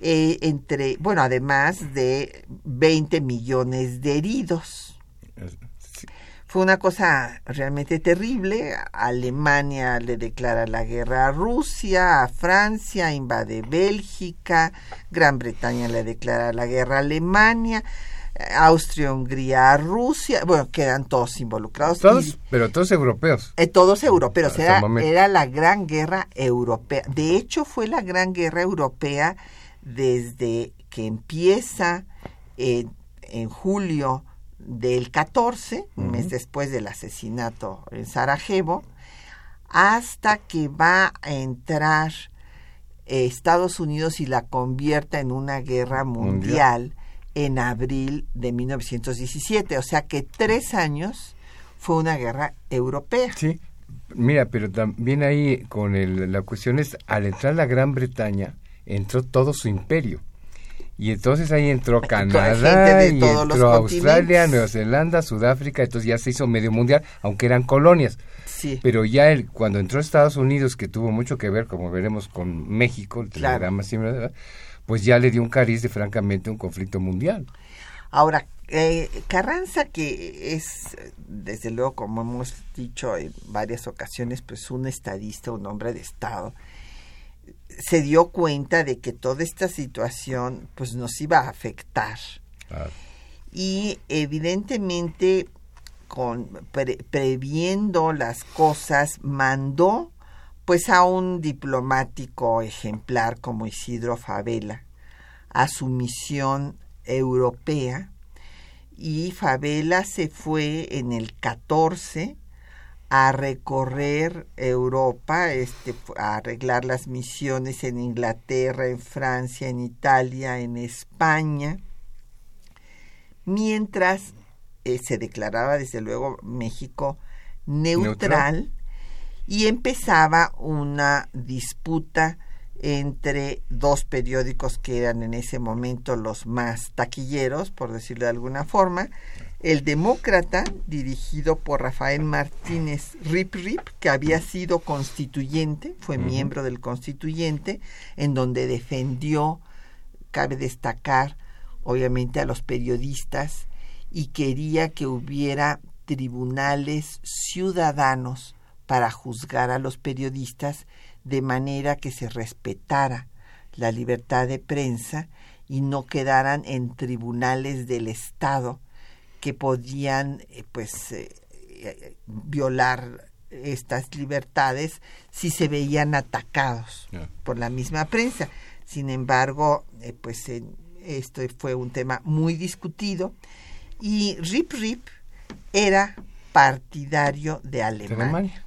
[0.00, 4.98] Eh, entre, bueno, además de 20 millones de heridos.
[6.56, 8.74] Fue una cosa realmente terrible.
[8.90, 14.72] Alemania le declara la guerra a Rusia, a Francia, invade Bélgica,
[15.10, 17.84] Gran Bretaña le declara la guerra a Alemania.
[18.56, 21.98] Austria, Hungría, a Rusia, bueno, quedan todos involucrados.
[21.98, 23.52] Todos, pero todos europeos.
[23.58, 27.02] Eh, todos europeos, era, era la gran guerra europea.
[27.06, 29.36] De hecho, fue la gran guerra europea
[29.82, 32.06] desde que empieza
[32.56, 34.24] en julio
[34.66, 38.82] del 14, un mes después del asesinato en Sarajevo,
[39.68, 42.12] hasta que va a entrar
[43.06, 46.94] eh, Estados Unidos y la convierta en una guerra mundial,
[47.34, 49.78] en abril de 1917.
[49.78, 51.36] O sea que tres años
[51.78, 53.32] fue una guerra europea.
[53.36, 53.60] Sí,
[54.14, 58.54] mira, pero también ahí con el, la cuestión es, al entrar la Gran Bretaña,
[58.86, 60.20] entró todo su imperio.
[60.98, 66.46] Y entonces ahí entró Canadá, y entró Australia, Nueva Zelanda, Sudáfrica, entonces ya se hizo
[66.46, 68.18] medio mundial, aunque eran colonias.
[68.46, 68.80] Sí.
[68.82, 72.68] Pero ya el, cuando entró Estados Unidos, que tuvo mucho que ver, como veremos, con
[72.68, 74.30] México, el telegrama siempre,
[74.86, 77.46] pues ya le dio un cariz de francamente un conflicto mundial.
[78.10, 80.96] Ahora, eh, Carranza, que es,
[81.28, 86.54] desde luego, como hemos dicho en varias ocasiones, pues un estadista, un hombre de Estado,
[87.78, 92.18] se dio cuenta de que toda esta situación pues nos iba a afectar.
[93.52, 95.48] Y evidentemente
[96.08, 96.48] con
[97.10, 100.12] previendo las cosas mandó
[100.64, 104.84] pues a un diplomático ejemplar como Isidro Favela
[105.48, 108.10] a su misión europea
[108.96, 112.36] y Favela se fue en el 14
[113.08, 120.76] a recorrer Europa, este, a arreglar las misiones en Inglaterra, en Francia, en Italia, en
[120.76, 121.78] España,
[123.44, 124.34] mientras
[124.84, 127.18] eh, se declaraba desde luego México
[127.66, 128.72] neutral,
[129.46, 132.38] y empezaba una disputa
[132.82, 138.64] entre dos periódicos que eran en ese momento los más taquilleros, por decirlo de alguna
[138.64, 139.08] forma,
[139.60, 146.78] el Demócrata, dirigido por Rafael Martínez Rip Rip, que había sido constituyente, fue miembro del
[146.78, 147.80] constituyente,
[148.16, 149.60] en donde defendió,
[150.30, 151.38] cabe destacar,
[151.84, 153.66] obviamente a los periodistas,
[154.10, 158.54] y quería que hubiera tribunales ciudadanos
[158.86, 160.86] para juzgar a los periodistas
[161.24, 163.26] de manera que se respetara
[163.72, 165.28] la libertad de prensa
[165.66, 168.80] y no quedaran en tribunales del Estado
[169.46, 171.32] que podían eh, pues eh,
[171.68, 175.00] eh, violar estas libertades
[175.30, 177.08] si se veían atacados
[177.44, 178.48] por la misma prensa.
[178.84, 179.84] Sin embargo,
[180.20, 180.50] pues
[181.00, 183.34] esto fue un tema muy discutido
[184.00, 185.06] y Rip Rip
[185.72, 186.16] era
[186.52, 188.64] partidario de Alemania.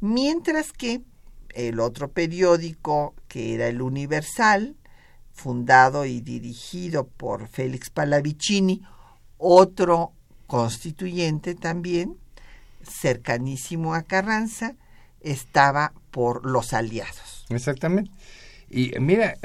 [0.00, 1.02] Mientras que
[1.50, 4.74] el otro periódico, que era el Universal,
[5.34, 8.80] fundado y dirigido por Félix Pallavicini,
[9.42, 10.12] otro
[10.46, 12.16] constituyente también,
[12.82, 14.76] cercanísimo a Carranza,
[15.20, 17.44] estaba por los aliados.
[17.48, 18.10] Exactamente.
[18.70, 19.36] Y mira,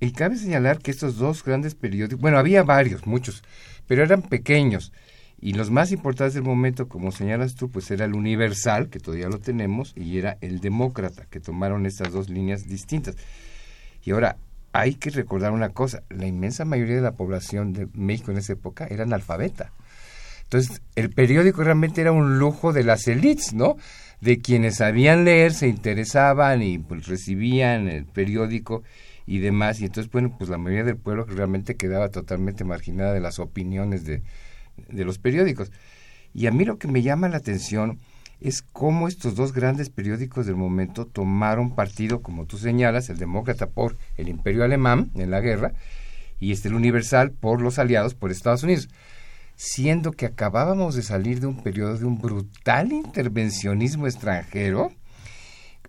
[0.00, 3.44] y cabe señalar que estos dos grandes periódicos, bueno, había varios, muchos,
[3.86, 4.92] pero eran pequeños.
[5.40, 9.28] Y los más importantes del momento, como señalas tú, pues era el Universal, que todavía
[9.28, 13.16] lo tenemos, y era el Demócrata, que tomaron estas dos líneas distintas.
[14.02, 14.38] Y ahora,
[14.74, 18.54] hay que recordar una cosa, la inmensa mayoría de la población de México en esa
[18.54, 19.70] época era analfabeta.
[20.42, 23.76] Entonces, el periódico realmente era un lujo de las élites, ¿no?
[24.20, 28.82] De quienes sabían leer, se interesaban y pues, recibían el periódico
[29.26, 29.80] y demás.
[29.80, 34.04] Y entonces, bueno, pues la mayoría del pueblo realmente quedaba totalmente marginada de las opiniones
[34.04, 34.22] de,
[34.88, 35.70] de los periódicos.
[36.34, 38.00] Y a mí lo que me llama la atención
[38.44, 43.70] es cómo estos dos grandes periódicos del momento tomaron partido, como tú señalas, el demócrata
[43.70, 45.72] por el imperio alemán en la guerra
[46.38, 48.90] y este el universal por los aliados por Estados Unidos,
[49.56, 54.92] siendo que acabábamos de salir de un periodo de un brutal intervencionismo extranjero,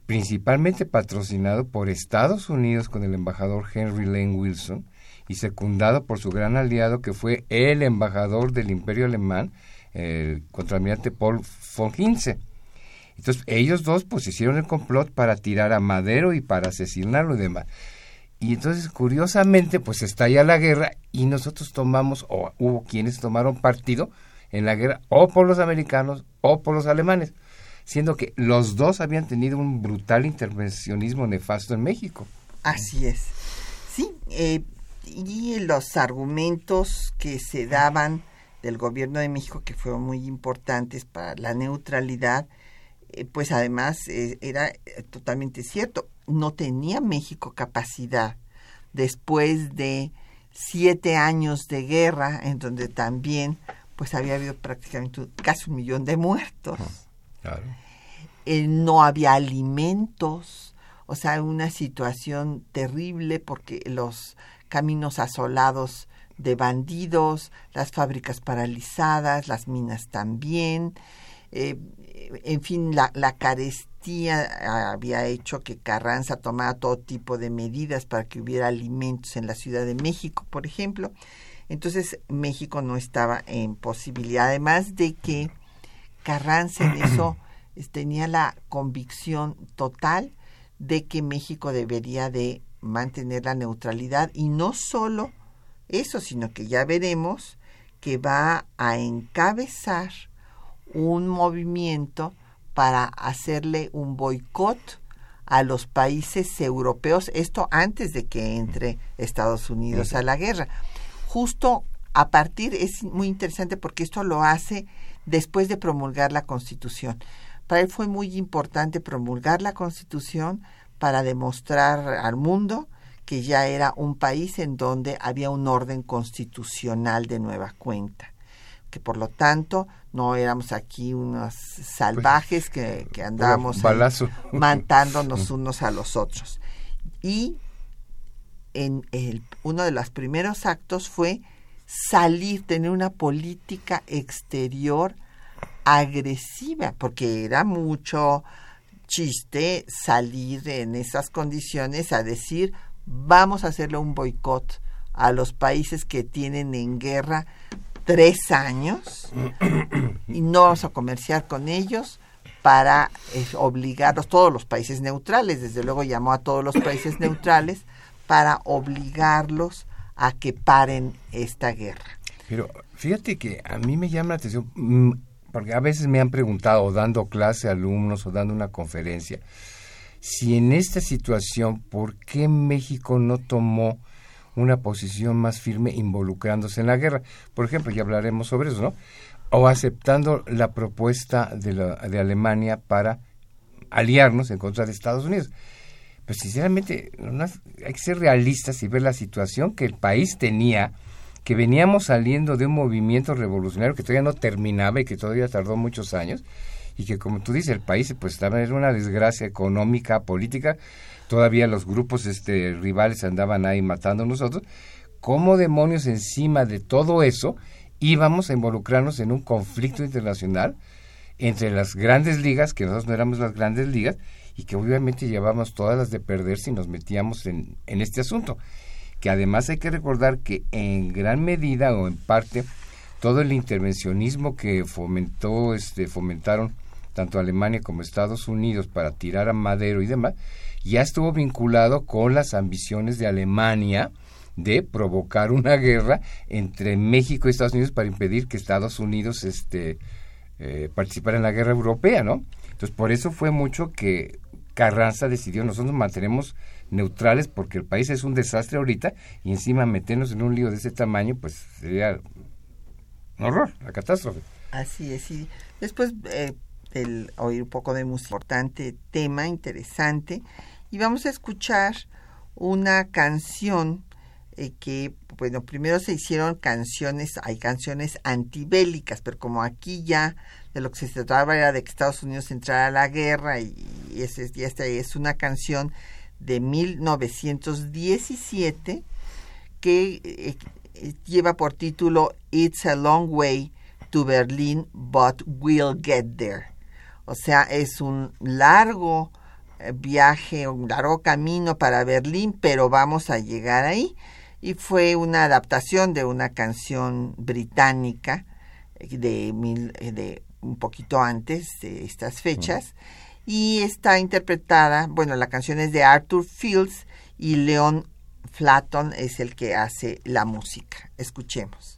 [0.05, 4.85] principalmente patrocinado por Estados Unidos con el embajador Henry Lane Wilson
[5.27, 9.51] y secundado por su gran aliado que fue el embajador del imperio alemán,
[9.96, 11.42] el contraalmirante Paul
[11.75, 12.38] von Hinze.
[13.18, 17.40] Entonces, ellos dos pues hicieron el complot para tirar a Madero y para asesinarlo y
[17.40, 17.66] demás.
[18.40, 24.10] Y entonces, curiosamente, pues estalla la guerra y nosotros tomamos, o hubo quienes tomaron partido
[24.52, 27.34] en la guerra, o por los americanos o por los alemanes,
[27.86, 32.28] siendo que los dos habían tenido un brutal intervencionismo nefasto en México.
[32.64, 33.22] Así es.
[33.92, 34.62] Sí, eh,
[35.06, 38.22] y los argumentos que se daban
[38.65, 42.48] del gobierno de México que fueron muy importantes para la neutralidad,
[43.12, 48.38] eh, pues además eh, era eh, totalmente cierto, no tenía México capacidad
[48.91, 50.12] después de
[50.51, 53.60] siete años de guerra en donde también
[53.95, 56.79] pues había habido prácticamente casi un millón de muertos.
[58.48, 60.74] no había alimentos,
[61.05, 64.38] o sea, una situación terrible porque los
[64.69, 66.07] caminos asolados
[66.38, 70.94] de bandidos, las fábricas paralizadas, las minas también.
[71.51, 71.80] Eh,
[72.44, 78.25] en fin, la, la, carestía había hecho que Carranza tomara todo tipo de medidas para
[78.25, 81.12] que hubiera alimentos en la Ciudad de México, por ejemplo.
[81.70, 85.50] Entonces México no estaba en posibilidad, además de que
[86.24, 87.38] Carranza en eso
[87.92, 90.34] tenía la convicción total
[90.80, 95.32] de que México debería de mantener la neutralidad y no solo
[95.89, 97.58] eso, sino que ya veremos
[98.00, 100.12] que va a encabezar
[100.94, 102.34] un movimiento
[102.74, 104.77] para hacerle un boicot
[105.46, 110.68] a los países europeos, esto antes de que entre Estados Unidos a la guerra.
[111.27, 114.86] Justo a partir, es muy interesante porque esto lo hace
[115.25, 117.22] después de promulgar la Constitución.
[117.68, 120.63] Para él fue muy importante promulgar la Constitución
[120.98, 122.88] para demostrar al mundo
[123.25, 128.36] que ya era un país en donde había un orden constitucional de nueva cuenta
[128.96, 133.84] que por lo tanto no éramos aquí unos salvajes que, que andábamos
[134.53, 136.62] matándonos unos a los otros.
[137.22, 137.58] Y
[138.74, 141.41] en el, uno de los primeros actos fue
[141.86, 145.13] salir, tener una política exterior
[145.84, 148.46] agresiva, porque era mucho
[149.08, 152.72] chiste salir en esas condiciones a decir
[153.05, 154.81] vamos a hacerle un boicot
[155.13, 157.45] a los países que tienen en guerra
[158.03, 159.31] tres años
[160.27, 162.19] y no vamos a comerciar con ellos
[162.62, 167.85] para eh, obligarlos, todos los países neutrales, desde luego llamó a todos los países neutrales,
[168.25, 169.85] para obligarlos
[170.15, 172.19] a que paren esta guerra.
[172.50, 175.12] Pero fíjate que a mí me llama la atención, mm,
[175.51, 179.39] porque a veces me han preguntado, dando clase a alumnos, o dando una conferencia,
[180.27, 184.00] si en esta situación, ¿por qué México no tomó
[184.55, 187.22] una posición más firme involucrándose en la guerra?
[187.53, 188.94] Por ejemplo, ya hablaremos sobre eso, ¿no?
[189.51, 193.20] O aceptando la propuesta de, la, de Alemania para
[193.91, 195.51] aliarnos en contra de Estados Unidos.
[196.25, 197.12] pues sinceramente
[197.86, 200.94] hay que ser realistas y ver la situación que el país tenía,
[201.44, 205.75] que veníamos saliendo de un movimiento revolucionario que todavía no terminaba y que todavía tardó
[205.75, 206.44] muchos años
[206.98, 210.78] y que como tú dices el país pues estaba en una desgracia económica, política,
[211.28, 214.64] todavía los grupos este rivales andaban ahí matando a nosotros.
[215.20, 217.56] ¿Cómo demonios encima de todo eso
[218.00, 220.75] íbamos a involucrarnos en un conflicto internacional
[221.38, 224.18] entre las grandes ligas, que nosotros no éramos las grandes ligas,
[224.56, 228.58] y que obviamente llevábamos todas las de perder si nos metíamos en, en este asunto.
[229.20, 232.64] Que además hay que recordar que en gran medida o en parte
[233.20, 236.74] todo el intervencionismo que fomentó, este, fomentaron
[237.15, 240.36] tanto Alemania como Estados Unidos para tirar a Madero y demás,
[240.84, 244.12] ya estuvo vinculado con las ambiciones de Alemania
[244.57, 249.98] de provocar una guerra entre México y Estados Unidos para impedir que Estados Unidos este,
[250.60, 252.43] eh, participara en la guerra europea, ¿no?
[252.65, 254.39] Entonces, por eso fue mucho que
[254.74, 256.55] Carranza decidió, nosotros nos mantenemos
[256.91, 260.75] neutrales porque el país es un desastre ahorita y encima meternos en un lío de
[260.75, 262.19] ese tamaño, pues sería
[263.39, 264.41] un horror, la catástrofe.
[264.72, 265.48] Así es, y
[265.79, 266.53] después eh,
[267.38, 270.42] oír un poco de música, importante tema, interesante,
[270.92, 271.96] y vamos a escuchar
[272.56, 274.06] una canción
[274.58, 280.38] eh, que, bueno, primero se hicieron canciones, hay canciones antibélicas, pero como aquí ya
[280.74, 283.75] de lo que se trataba era de que Estados Unidos entrara a la guerra y,
[284.16, 285.92] ese, y esta es una canción
[286.40, 289.04] de 1917
[289.82, 290.56] que eh,
[290.94, 293.74] eh, lleva por título It's a Long Way
[294.12, 296.75] to Berlin, but We'll Get There.
[297.25, 299.32] O sea, es un largo
[299.79, 304.15] eh, viaje, un largo camino para Berlín, pero vamos a llegar ahí.
[304.62, 308.46] Y fue una adaptación de una canción británica
[309.00, 312.96] de, mil, de un poquito antes de estas fechas
[313.46, 317.05] y está interpretada, bueno, la canción es de Arthur Fields
[317.38, 318.07] y Leon
[318.51, 321.11] Flaton es el que hace la música.
[321.18, 321.95] Escuchemos.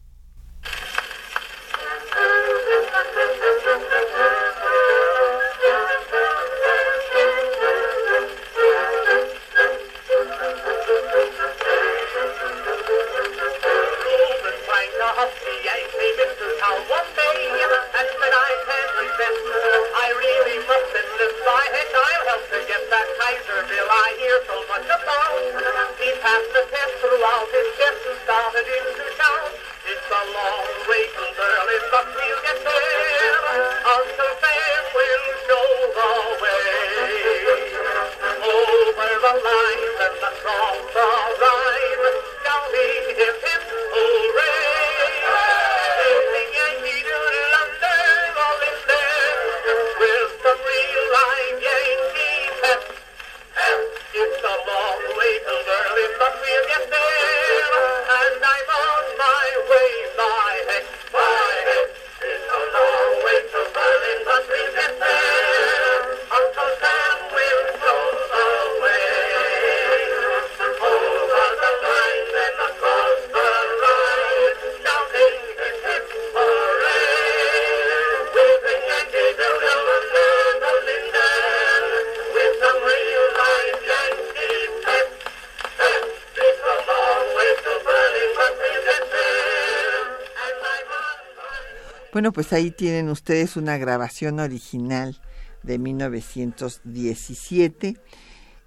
[92.18, 95.22] Bueno, pues ahí tienen ustedes una grabación original
[95.62, 97.96] de 1917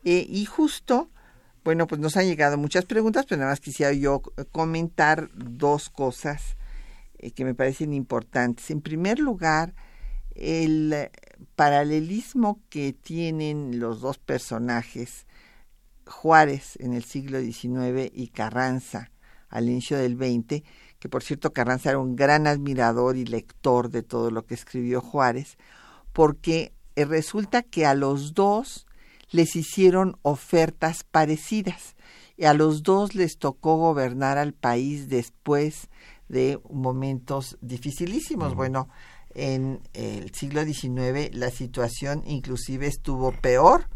[0.04, 1.10] eh, y justo,
[1.64, 6.56] bueno, pues nos han llegado muchas preguntas, pero nada más quisiera yo comentar dos cosas
[7.18, 8.70] eh, que me parecen importantes.
[8.70, 9.74] En primer lugar,
[10.36, 11.10] el
[11.56, 15.26] paralelismo que tienen los dos personajes,
[16.06, 19.10] Juárez en el siglo XIX y Carranza
[19.48, 20.62] al inicio del XX,
[21.00, 25.00] que por cierto Carranza era un gran admirador y lector de todo lo que escribió
[25.00, 25.56] Juárez,
[26.12, 28.86] porque eh, resulta que a los dos
[29.30, 31.96] les hicieron ofertas parecidas
[32.36, 35.88] y a los dos les tocó gobernar al país después
[36.28, 38.54] de momentos dificilísimos.
[38.54, 38.88] Bueno,
[39.34, 43.86] en el siglo XIX la situación inclusive estuvo peor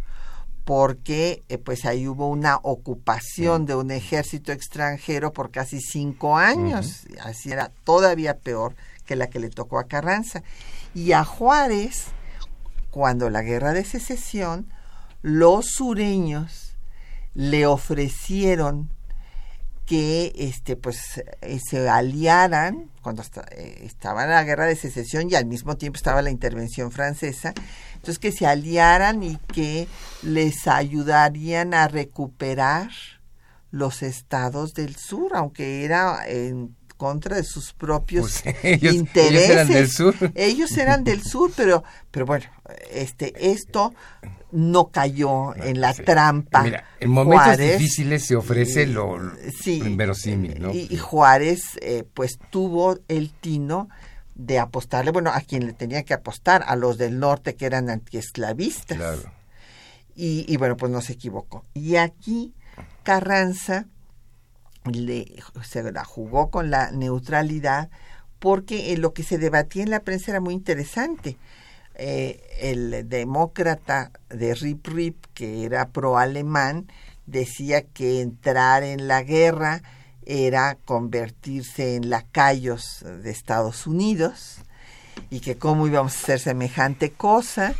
[0.64, 7.06] porque eh, pues ahí hubo una ocupación de un ejército extranjero por casi cinco años,
[7.22, 8.74] así era todavía peor
[9.04, 10.42] que la que le tocó a Carranza.
[10.94, 12.06] Y a Juárez,
[12.90, 14.70] cuando la guerra de secesión,
[15.20, 16.76] los sureños
[17.34, 18.93] le ofrecieron
[19.86, 25.46] que este pues eh, se aliaran cuando eh, estaba la guerra de secesión y al
[25.46, 27.52] mismo tiempo estaba la intervención francesa.
[27.94, 29.88] Entonces que se aliaran y que
[30.22, 32.90] les ayudarían a recuperar
[33.70, 39.68] los estados del sur aunque era en contra de sus propios pues, intereses ellos eran
[39.68, 42.46] del sur ellos eran del sur pero pero bueno
[42.90, 43.92] este esto
[44.54, 46.62] no cayó en la trampa.
[46.62, 49.18] Mira, en momentos difíciles se ofrece lo
[49.60, 50.72] sí, inverosímil, ¿no?
[50.72, 53.88] Y, Juárez, eh, pues tuvo el tino
[54.36, 57.90] de apostarle, bueno, a quien le tenía que apostar, a los del norte que eran
[57.90, 58.96] antiesclavistas.
[58.96, 59.22] Claro.
[60.14, 61.64] Y, y bueno, pues no se equivocó.
[61.74, 62.54] Y aquí
[63.02, 63.86] Carranza
[64.84, 65.26] le,
[65.62, 67.90] se la jugó con la neutralidad
[68.38, 71.36] porque eh, lo que se debatía en la prensa era muy interesante
[71.96, 76.88] eh, el demócrata de Rip Rip, que era pro-alemán,
[77.26, 79.82] decía que entrar en la guerra
[80.26, 84.56] era convertirse en lacayos de Estados Unidos
[85.30, 87.74] y que cómo íbamos a hacer semejante cosa.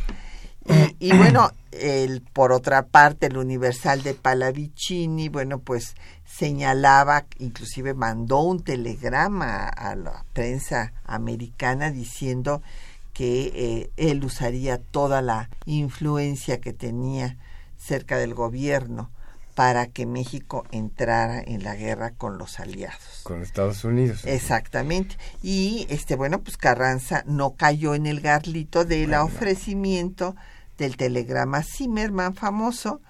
[0.99, 8.41] Y, bueno, el, por otra parte, el Universal de Pallavicini, bueno, pues señalaba, inclusive mandó
[8.41, 12.63] un telegrama a la prensa americana diciendo
[13.13, 17.37] que eh, él usaría toda la influencia que tenía
[17.77, 19.11] cerca del gobierno
[19.55, 23.21] para que México entrara en la guerra con los aliados.
[23.23, 24.25] Con Estados Unidos.
[24.25, 25.17] Exactamente.
[25.43, 30.35] Y este bueno, pues Carranza no cayó en el garlito del ofrecimiento
[30.79, 33.01] del telegrama Zimmerman famoso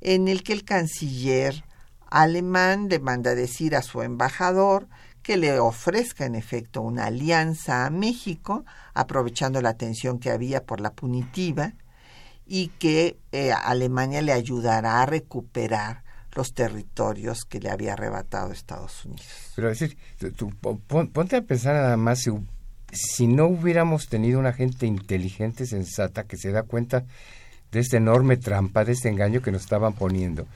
[0.00, 1.64] en el que el canciller
[2.10, 4.88] alemán le manda decir a su embajador
[5.22, 10.80] que le ofrezca en efecto una alianza a México, aprovechando la tensión que había por
[10.80, 11.74] la punitiva,
[12.46, 16.02] y que eh, Alemania le ayudará a recuperar
[16.34, 19.52] los territorios que le había arrebatado Estados Unidos.
[19.54, 19.98] Pero decir,
[21.12, 22.20] ponte a pensar nada más
[22.92, 27.04] si no hubiéramos tenido una gente inteligente, sensata, que se da cuenta
[27.72, 30.46] de esta enorme trampa, de este engaño que nos estaban poniendo,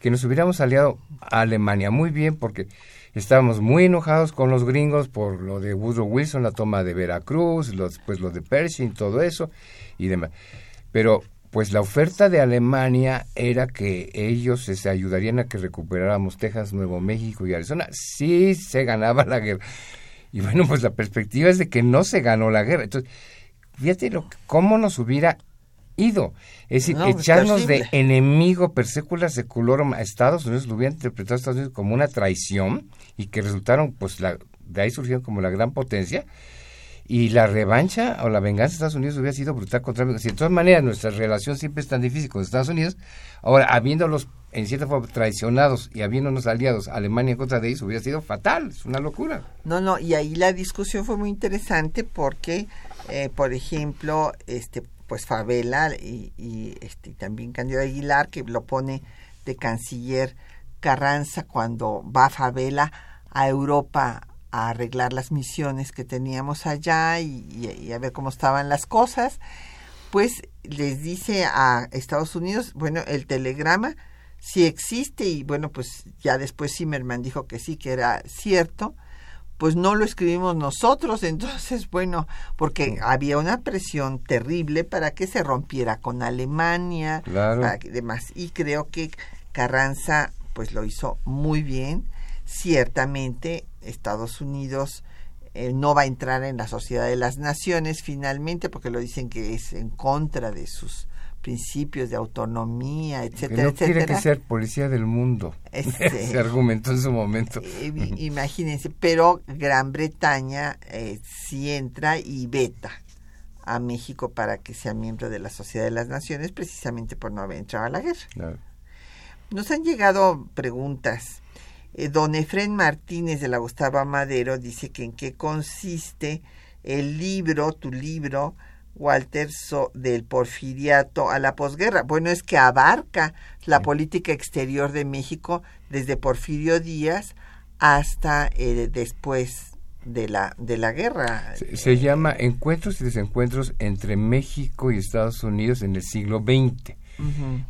[0.00, 2.68] que nos hubiéramos aliado a Alemania muy bien, porque
[3.14, 7.74] estábamos muy enojados con los gringos por lo de Woodrow Wilson, la toma de Veracruz,
[7.74, 9.50] los, pues lo de Pershing, todo eso
[9.98, 10.30] y demás.
[10.92, 16.74] Pero pues la oferta de Alemania era que ellos se ayudarían a que recuperáramos Texas,
[16.74, 17.88] Nuevo México y Arizona.
[17.92, 19.64] Sí se ganaba la guerra.
[20.36, 22.84] Y bueno, pues la perspectiva es de que no se ganó la guerra.
[22.84, 23.10] Entonces,
[23.78, 25.38] fíjate lo, cómo nos hubiera
[25.96, 26.34] ido.
[26.68, 31.38] Es decir, echarnos de enemigo per secula seculorum a Estados Unidos, lo hubiera interpretado a
[31.38, 35.48] Estados Unidos como una traición y que resultaron, pues, la, de ahí surgieron como la
[35.48, 36.26] gran potencia.
[37.08, 40.20] Y la revancha o la venganza de Estados Unidos hubiera sido brutal contra México.
[40.20, 42.98] Si de todas maneras nuestra relación siempre es tan difícil con Estados Unidos,
[43.40, 48.02] ahora habiéndolos en cierta forma traicionados y habiéndonos aliados Alemania en contra de ellos hubiera
[48.02, 49.42] sido fatal, es una locura.
[49.64, 52.66] No, no, y ahí la discusión fue muy interesante porque,
[53.10, 59.02] eh, por ejemplo, este pues Favela y, y este, también Cándido Aguilar, que lo pone
[59.44, 60.34] de canciller
[60.80, 62.92] Carranza cuando va Favela
[63.30, 68.86] a Europa a arreglar las misiones que teníamos allá y, a ver cómo estaban las
[68.86, 69.38] cosas,
[70.10, 73.96] pues les dice a Estados Unidos, bueno, el telegrama
[74.40, 78.94] sí existe y bueno, pues ya después Zimmerman dijo que sí, que era cierto,
[79.58, 85.42] pues no lo escribimos nosotros, entonces bueno, porque había una presión terrible para que se
[85.42, 89.10] rompiera con Alemania, para que demás, y creo que
[89.52, 92.06] Carranza pues lo hizo muy bien,
[92.44, 95.04] ciertamente Estados Unidos
[95.54, 99.30] eh, no va a entrar en la Sociedad de las Naciones finalmente, porque lo dicen
[99.30, 101.08] que es en contra de sus
[101.46, 103.92] principios de autonomía, etcétera, no etcétera.
[103.92, 105.54] quiere que sea policía del mundo.
[105.70, 107.60] Este, Se argumentó en su momento.
[107.62, 112.90] Eh, imagínense, pero Gran Bretaña eh, sí entra y veta
[113.62, 117.42] a México para que sea miembro de la Sociedad de las Naciones, precisamente por no
[117.42, 118.58] haber entrado a la guerra.
[119.50, 121.42] Nos han llegado preguntas.
[121.94, 126.42] Eh, don Efren Martínez de la Gustavo Madero dice que en qué consiste
[126.82, 128.56] el libro, tu libro,
[128.96, 129.48] Walter,
[129.94, 132.02] del porfiriato a la posguerra.
[132.02, 137.34] Bueno, es que abarca la política exterior de México desde Porfirio Díaz
[137.78, 139.72] hasta eh, después
[140.04, 141.54] de la, de la guerra.
[141.74, 146.96] Se, llama Encuentros y Desencuentros entre México y Estados Unidos en el siglo XX.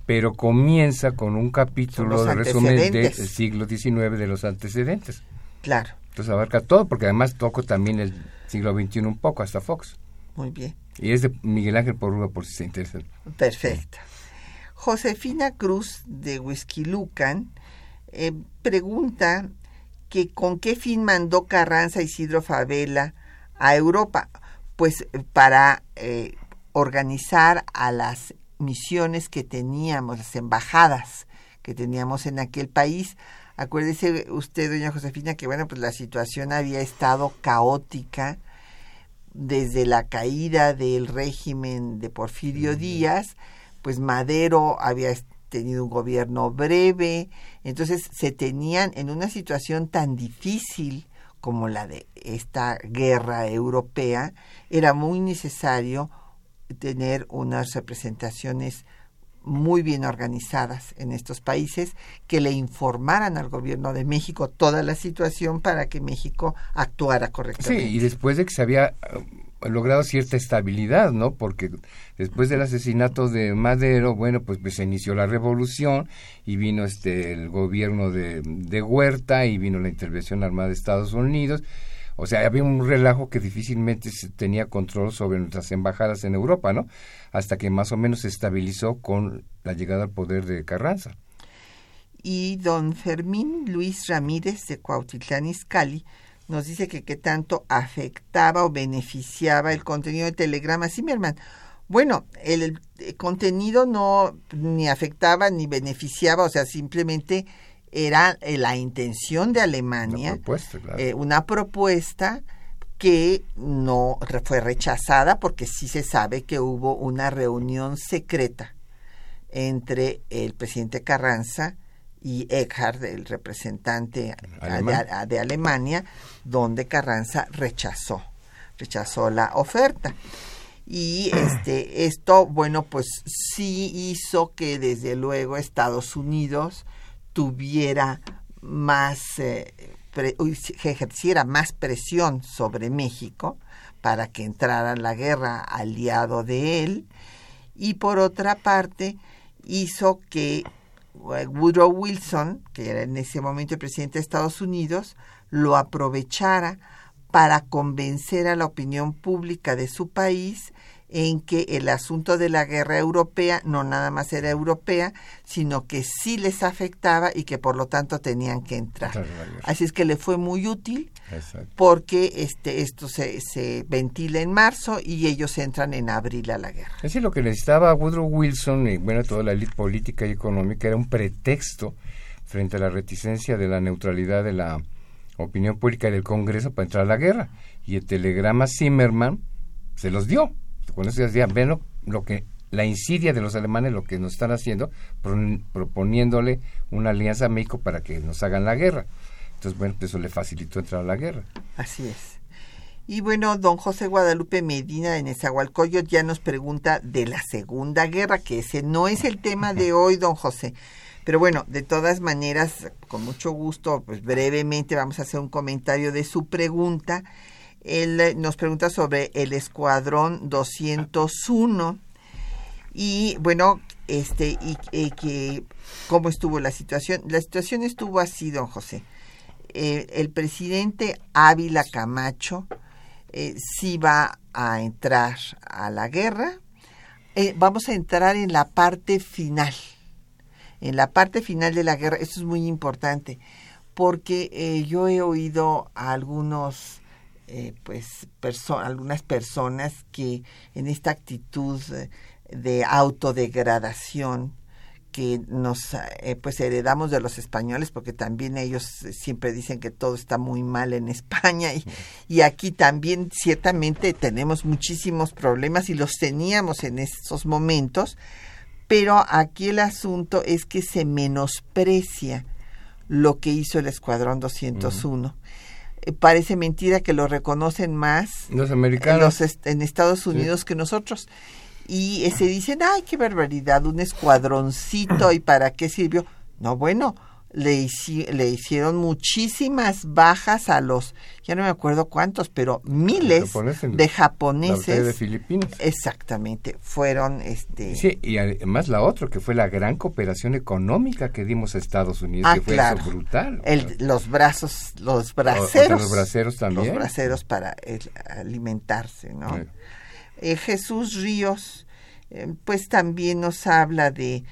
[0.06, 5.22] Pero comienza con un capítulo de resumen del siglo XIX de los antecedentes.
[5.62, 5.90] Claro.
[6.10, 8.12] Entonces abarca todo, porque además toco también el
[8.48, 9.96] siglo XXI un poco, hasta Fox.
[10.34, 10.74] Muy bien.
[10.98, 12.98] Y es de Miguel Ángel Porruga, por si se interesa.
[13.36, 13.98] Perfecto.
[14.74, 17.50] Josefina Cruz de Whisky Lucan
[18.12, 18.32] eh,
[18.62, 19.48] pregunta
[20.08, 23.14] que con qué fin mandó Carranza Isidro Favela
[23.58, 24.28] a Europa,
[24.76, 26.34] pues para eh,
[26.72, 31.26] organizar a las misiones que teníamos, las embajadas
[31.62, 33.16] que teníamos en aquel país.
[33.56, 38.38] Acuérdese usted, doña Josefina, que bueno, pues la situación había estado caótica
[39.36, 43.36] desde la caída del régimen de Porfirio Díaz,
[43.82, 45.14] pues Madero había
[45.48, 47.28] tenido un gobierno breve,
[47.62, 51.06] entonces se tenían en una situación tan difícil
[51.40, 54.32] como la de esta guerra europea,
[54.70, 56.10] era muy necesario
[56.78, 58.84] tener unas representaciones
[59.46, 61.94] muy bien organizadas en estos países
[62.26, 67.88] que le informaran al gobierno de México toda la situación para que México actuara correctamente.
[67.88, 68.94] Sí, y después de que se había
[69.62, 71.34] logrado cierta estabilidad, ¿no?
[71.34, 71.70] Porque
[72.18, 76.08] después del asesinato de Madero, bueno, pues, pues, se inició la revolución
[76.44, 81.12] y vino este el gobierno de, de Huerta y vino la intervención armada de Estados
[81.12, 81.62] Unidos.
[82.18, 86.72] O sea, había un relajo que difícilmente se tenía control sobre nuestras embajadas en Europa,
[86.72, 86.86] ¿no?
[87.36, 91.18] Hasta que más o menos se estabilizó con la llegada al poder de Carranza.
[92.22, 96.06] Y don Fermín Luis Ramírez de Cuautitlán Izcalli
[96.48, 101.36] nos dice que qué tanto afectaba o beneficiaba el contenido de Telegrama Zimmerman.
[101.88, 102.80] Bueno, el,
[103.18, 107.44] contenido no ni afectaba ni beneficiaba, o sea, simplemente
[107.92, 112.42] era eh, la intención de Alemania, una propuesta, eh, una propuesta
[112.98, 118.74] que no fue rechazada porque sí se sabe que hubo una reunión secreta
[119.50, 121.76] entre el presidente Carranza
[122.20, 124.34] y Eckhard, el representante
[125.26, 126.04] De, Alemania,
[126.44, 128.22] donde Carranza rechazó,
[128.78, 130.14] rechazó la oferta.
[130.86, 136.84] Y este, esto, bueno, pues sí hizo que desde luego Estados Unidos
[137.32, 138.20] tuviera
[138.60, 143.58] más, eh, ejerciera más presión sobre México
[144.00, 147.06] para que entrara en la guerra aliado de él.
[147.74, 149.18] Y por otra parte,
[149.64, 150.64] hizo que
[151.14, 155.16] Woodrow Wilson, que era en ese momento el presidente de Estados Unidos,
[155.50, 156.78] lo aprovechara
[157.30, 160.72] para convencer a la opinión pública de su país
[161.08, 165.12] en que el asunto de la guerra europea no nada más era europea,
[165.44, 169.24] sino que sí les afectaba y que por lo tanto tenían que entrar.
[169.62, 171.10] Así es que le fue muy útil
[171.76, 176.72] porque este esto se, se ventila en marzo y ellos entran en abril a la
[176.72, 176.92] guerra.
[176.96, 180.88] Es decir, lo que necesitaba Woodrow Wilson y bueno, toda la élite política y económica
[180.88, 181.94] era un pretexto
[182.44, 184.80] frente a la reticencia de la neutralidad de la
[185.36, 187.48] opinión pública del Congreso para entrar a la guerra.
[187.84, 189.40] Y el telegrama Zimmerman
[189.94, 190.52] se los dio
[190.94, 194.50] con eso decía, ven lo, que la insidia de los alemanes lo que nos están
[194.52, 194.90] haciendo,
[195.72, 199.06] proponiéndole una alianza a México para que nos hagan la guerra.
[199.54, 201.42] Entonces, bueno, eso le facilitó entrar a la guerra.
[201.76, 202.36] Así es.
[203.08, 208.38] Y bueno, don José Guadalupe Medina de Nezahualcóyotl ya nos pregunta de la Segunda Guerra,
[208.38, 210.74] que ese no es el tema de hoy, don José.
[211.24, 216.10] Pero bueno, de todas maneras, con mucho gusto, pues brevemente vamos a hacer un comentario
[216.10, 217.22] de su pregunta
[217.86, 221.98] él eh, nos pregunta sobre el escuadrón 201
[222.92, 224.58] y bueno, este
[224.90, 225.62] y, que
[226.08, 227.22] cómo estuvo la situación.
[227.28, 229.04] La situación estuvo así, don José.
[229.74, 232.66] Eh, el presidente Ávila Camacho
[233.32, 236.58] eh, sí va a entrar a la guerra.
[237.56, 239.74] vamos a entrar en la parte final.
[240.80, 243.38] En la parte final de la guerra, esto es muy importante,
[243.94, 247.00] porque yo he oído a algunos
[247.48, 248.28] eh, pues
[248.68, 250.42] algunas personas que
[250.74, 251.80] en esta actitud
[252.50, 254.54] de autodegradación
[255.12, 260.14] que nos eh, pues heredamos de los españoles porque también ellos siempre dicen que todo
[260.14, 261.84] está muy mal en España y,
[262.28, 268.18] y aquí también ciertamente tenemos muchísimos problemas y los teníamos en esos momentos
[268.88, 272.44] pero aquí el asunto es que se menosprecia
[273.08, 275.34] lo que hizo el Escuadrón 201
[276.12, 281.28] parece mentira que lo reconocen más los americanos en Estados Unidos que nosotros.
[281.88, 286.26] Y se dicen, ay, qué barbaridad, un escuadroncito, ¿y para qué sirvió?
[286.58, 287.14] No, bueno,
[287.52, 287.88] le,
[288.32, 295.04] le hicieron muchísimas bajas a los, ya no me acuerdo cuántos, pero miles de japoneses.
[295.04, 295.70] de Filipinas.
[295.78, 297.96] Exactamente, fueron este.
[297.96, 302.22] Sí, y además la otra, que fue la gran cooperación económica que dimos a Estados
[302.22, 303.62] Unidos, ah, que fue brutal.
[304.00, 306.02] los brazos, los braceros.
[306.02, 306.88] los braceros también.
[306.88, 307.76] Los braceros para
[308.28, 309.64] alimentarse, ¿no?
[310.38, 311.86] Eh, Jesús Ríos,
[312.30, 314.44] eh, pues también nos habla de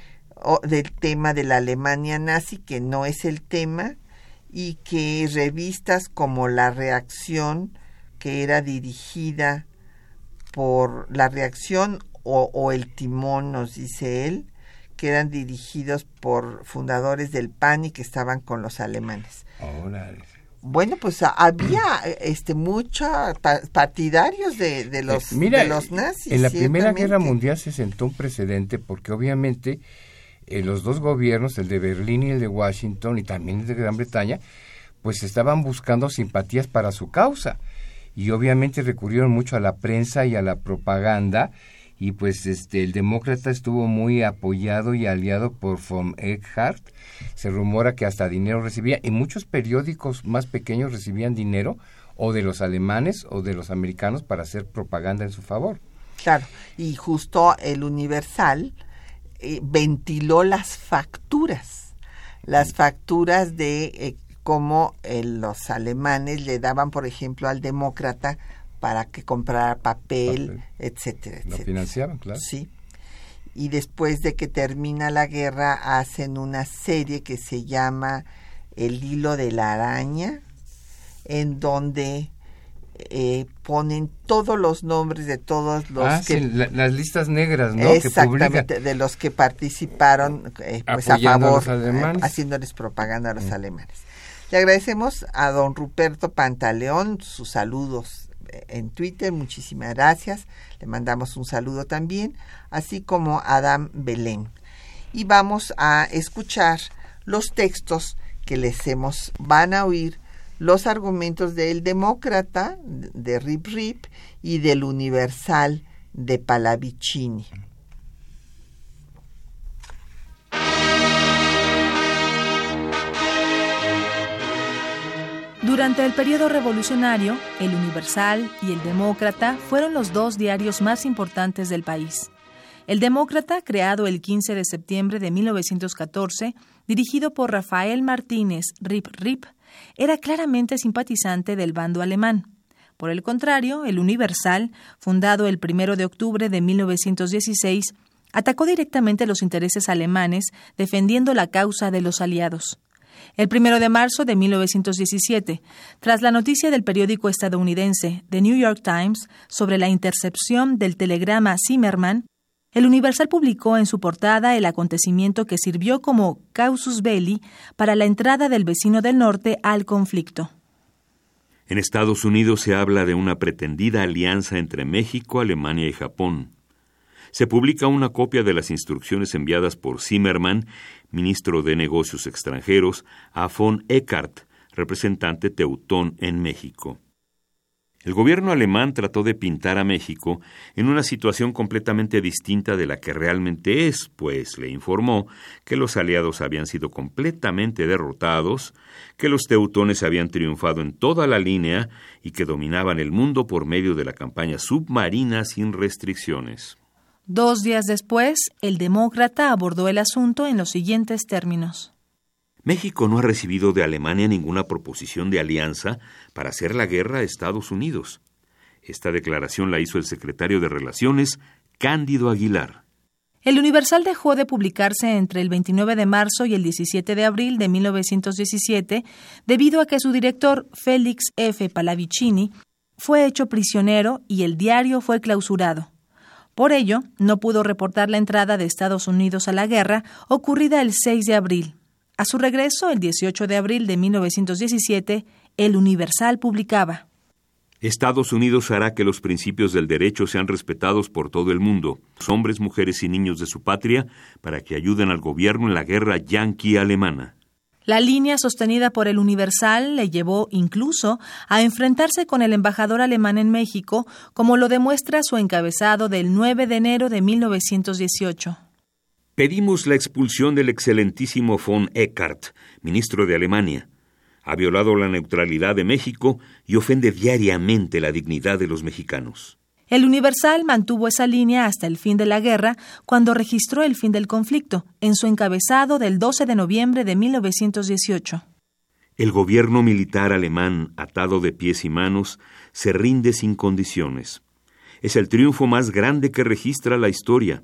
[0.62, 3.96] del tema de la Alemania nazi, que no es el tema,
[4.50, 7.76] y que revistas como La Reacción,
[8.18, 9.66] que era dirigida
[10.52, 14.46] por La Reacción o, El Timón, nos dice él,
[14.96, 19.44] que eran dirigidos por fundadores del PAN y que estaban con los alemanes.
[20.62, 21.82] Bueno, pues había
[22.20, 23.08] este muchos
[23.72, 26.32] partidarios de, de los, eh, de los nazis.
[26.32, 29.80] En la Primera Guerra Mundial se sentó un precedente porque obviamente
[30.46, 33.74] eh, los dos gobiernos, el de Berlín y el de Washington y también el de
[33.74, 34.40] Gran Bretaña,
[35.02, 37.58] pues estaban buscando simpatías para su causa
[38.16, 41.50] y obviamente recurrieron mucho a la prensa y a la propaganda
[41.98, 46.82] y pues este el demócrata estuvo muy apoyado y aliado por von Eckhart.
[47.34, 51.78] Se rumora que hasta dinero recibía y muchos periódicos más pequeños recibían dinero
[52.16, 55.80] o de los alemanes o de los americanos para hacer propaganda en su favor.
[56.22, 58.72] Claro, y justo el Universal
[59.38, 61.94] eh, ventiló las facturas,
[62.44, 68.38] las facturas de eh, cómo eh, los alemanes le daban, por ejemplo, al demócrata
[68.78, 71.58] para que comprara papel, etcétera, etcétera.
[71.58, 72.38] Lo financiaban, claro.
[72.38, 72.68] Sí.
[73.54, 78.24] Y después de que termina la guerra hacen una serie que se llama
[78.76, 80.40] El hilo de la araña,
[81.24, 82.30] en donde
[82.96, 88.78] eh, ponen todos los nombres de todos los ah, que las listas negras no exactamente
[88.78, 93.52] de los que participaron eh, pues a favor eh, haciéndoles propaganda a los mm.
[93.52, 93.98] alemanes.
[94.52, 98.30] Le agradecemos a don Ruperto Pantaleón sus saludos
[98.68, 100.46] en Twitter muchísimas gracias.
[100.78, 102.36] Le mandamos un saludo también
[102.70, 104.48] así como a Adam Belén.
[105.12, 106.80] Y vamos a escuchar
[107.24, 110.20] los textos que les hemos van a oír
[110.58, 114.06] los argumentos del demócrata de Rip Rip
[114.42, 117.46] y del universal de Palavicini.
[125.62, 131.70] Durante el periodo revolucionario, el Universal y el Demócrata fueron los dos diarios más importantes
[131.70, 132.30] del país.
[132.86, 136.54] El Demócrata, creado el 15 de septiembre de 1914,
[136.86, 139.46] dirigido por Rafael Martínez Rip Rip,
[139.96, 142.44] era claramente simpatizante del bando alemán.
[142.96, 147.94] Por el contrario, el Universal, fundado el 1 de octubre de 1916,
[148.32, 152.78] atacó directamente los intereses alemanes, defendiendo la causa de los aliados.
[153.36, 155.62] El 1 de marzo de 1917,
[156.00, 161.56] tras la noticia del periódico estadounidense The New York Times sobre la intercepción del telegrama
[161.66, 162.26] Zimmerman,
[162.74, 167.40] el Universal publicó en su portada el acontecimiento que sirvió como causus belli
[167.76, 170.50] para la entrada del vecino del norte al conflicto.
[171.66, 176.50] En Estados Unidos se habla de una pretendida alianza entre México, Alemania y Japón.
[177.30, 180.66] Se publica una copia de las instrucciones enviadas por Zimmermann,
[181.10, 184.40] ministro de Negocios Extranjeros, a von Eckart,
[184.72, 186.98] representante teutón en México.
[188.04, 190.42] El gobierno alemán trató de pintar a México
[190.76, 195.26] en una situación completamente distinta de la que realmente es, pues le informó
[195.64, 198.74] que los aliados habían sido completamente derrotados,
[199.16, 201.88] que los teutones habían triunfado en toda la línea
[202.22, 206.76] y que dominaban el mundo por medio de la campaña submarina sin restricciones.
[207.26, 211.94] Dos días después, el demócrata abordó el asunto en los siguientes términos.
[212.64, 215.98] México no ha recibido de Alemania ninguna proposición de alianza
[216.34, 218.20] para hacer la guerra a Estados Unidos.
[218.82, 221.38] Esta declaración la hizo el secretario de Relaciones,
[221.78, 222.84] Cándido Aguilar.
[223.40, 227.58] El Universal dejó de publicarse entre el 29 de marzo y el 17 de abril
[227.58, 229.04] de 1917
[229.46, 231.68] debido a que su director, Félix F.
[231.68, 232.52] Palavicini,
[232.96, 235.92] fue hecho prisionero y el diario fue clausurado.
[236.54, 240.92] Por ello, no pudo reportar la entrada de Estados Unidos a la guerra ocurrida el
[240.92, 241.76] 6 de abril.
[242.16, 247.06] A su regreso, el 18 de abril de 1917, El Universal publicaba.
[247.80, 252.58] Estados Unidos hará que los principios del derecho sean respetados por todo el mundo, hombres,
[252.58, 254.06] mujeres y niños de su patria,
[254.40, 257.36] para que ayuden al gobierno en la guerra yanqui-alemana.
[257.84, 263.38] La línea sostenida por el Universal le llevó incluso a enfrentarse con el embajador alemán
[263.38, 268.56] en México, como lo demuestra su encabezado del 9 de enero de 1918.
[269.34, 273.88] Pedimos la expulsión del excelentísimo von Eckart, ministro de Alemania.
[274.44, 279.58] Ha violado la neutralidad de México y ofende diariamente la dignidad de los mexicanos.
[279.86, 282.76] El Universal mantuvo esa línea hasta el fin de la guerra,
[283.06, 288.44] cuando registró el fin del conflicto, en su encabezado del 12 de noviembre de 1918.
[289.16, 292.38] El gobierno militar alemán, atado de pies y manos,
[292.72, 294.42] se rinde sin condiciones.
[295.02, 297.62] Es el triunfo más grande que registra la historia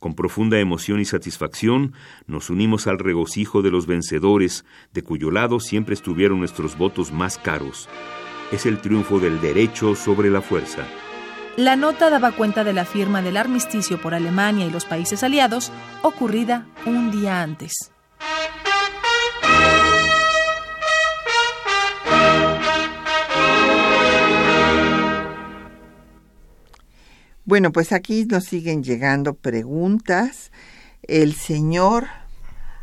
[0.00, 1.94] Con profunda emoción y satisfacción
[2.26, 7.38] nos unimos al regocijo de los vencedores, de cuyo lado siempre estuvieron nuestros votos más
[7.38, 7.88] caros.
[8.52, 10.86] Es el triunfo del derecho sobre la fuerza.
[11.56, 15.72] La nota daba cuenta de la firma del armisticio por Alemania y los países aliados,
[16.02, 17.90] ocurrida un día antes.
[27.46, 30.50] Bueno, pues aquí nos siguen llegando preguntas.
[31.04, 32.08] El señor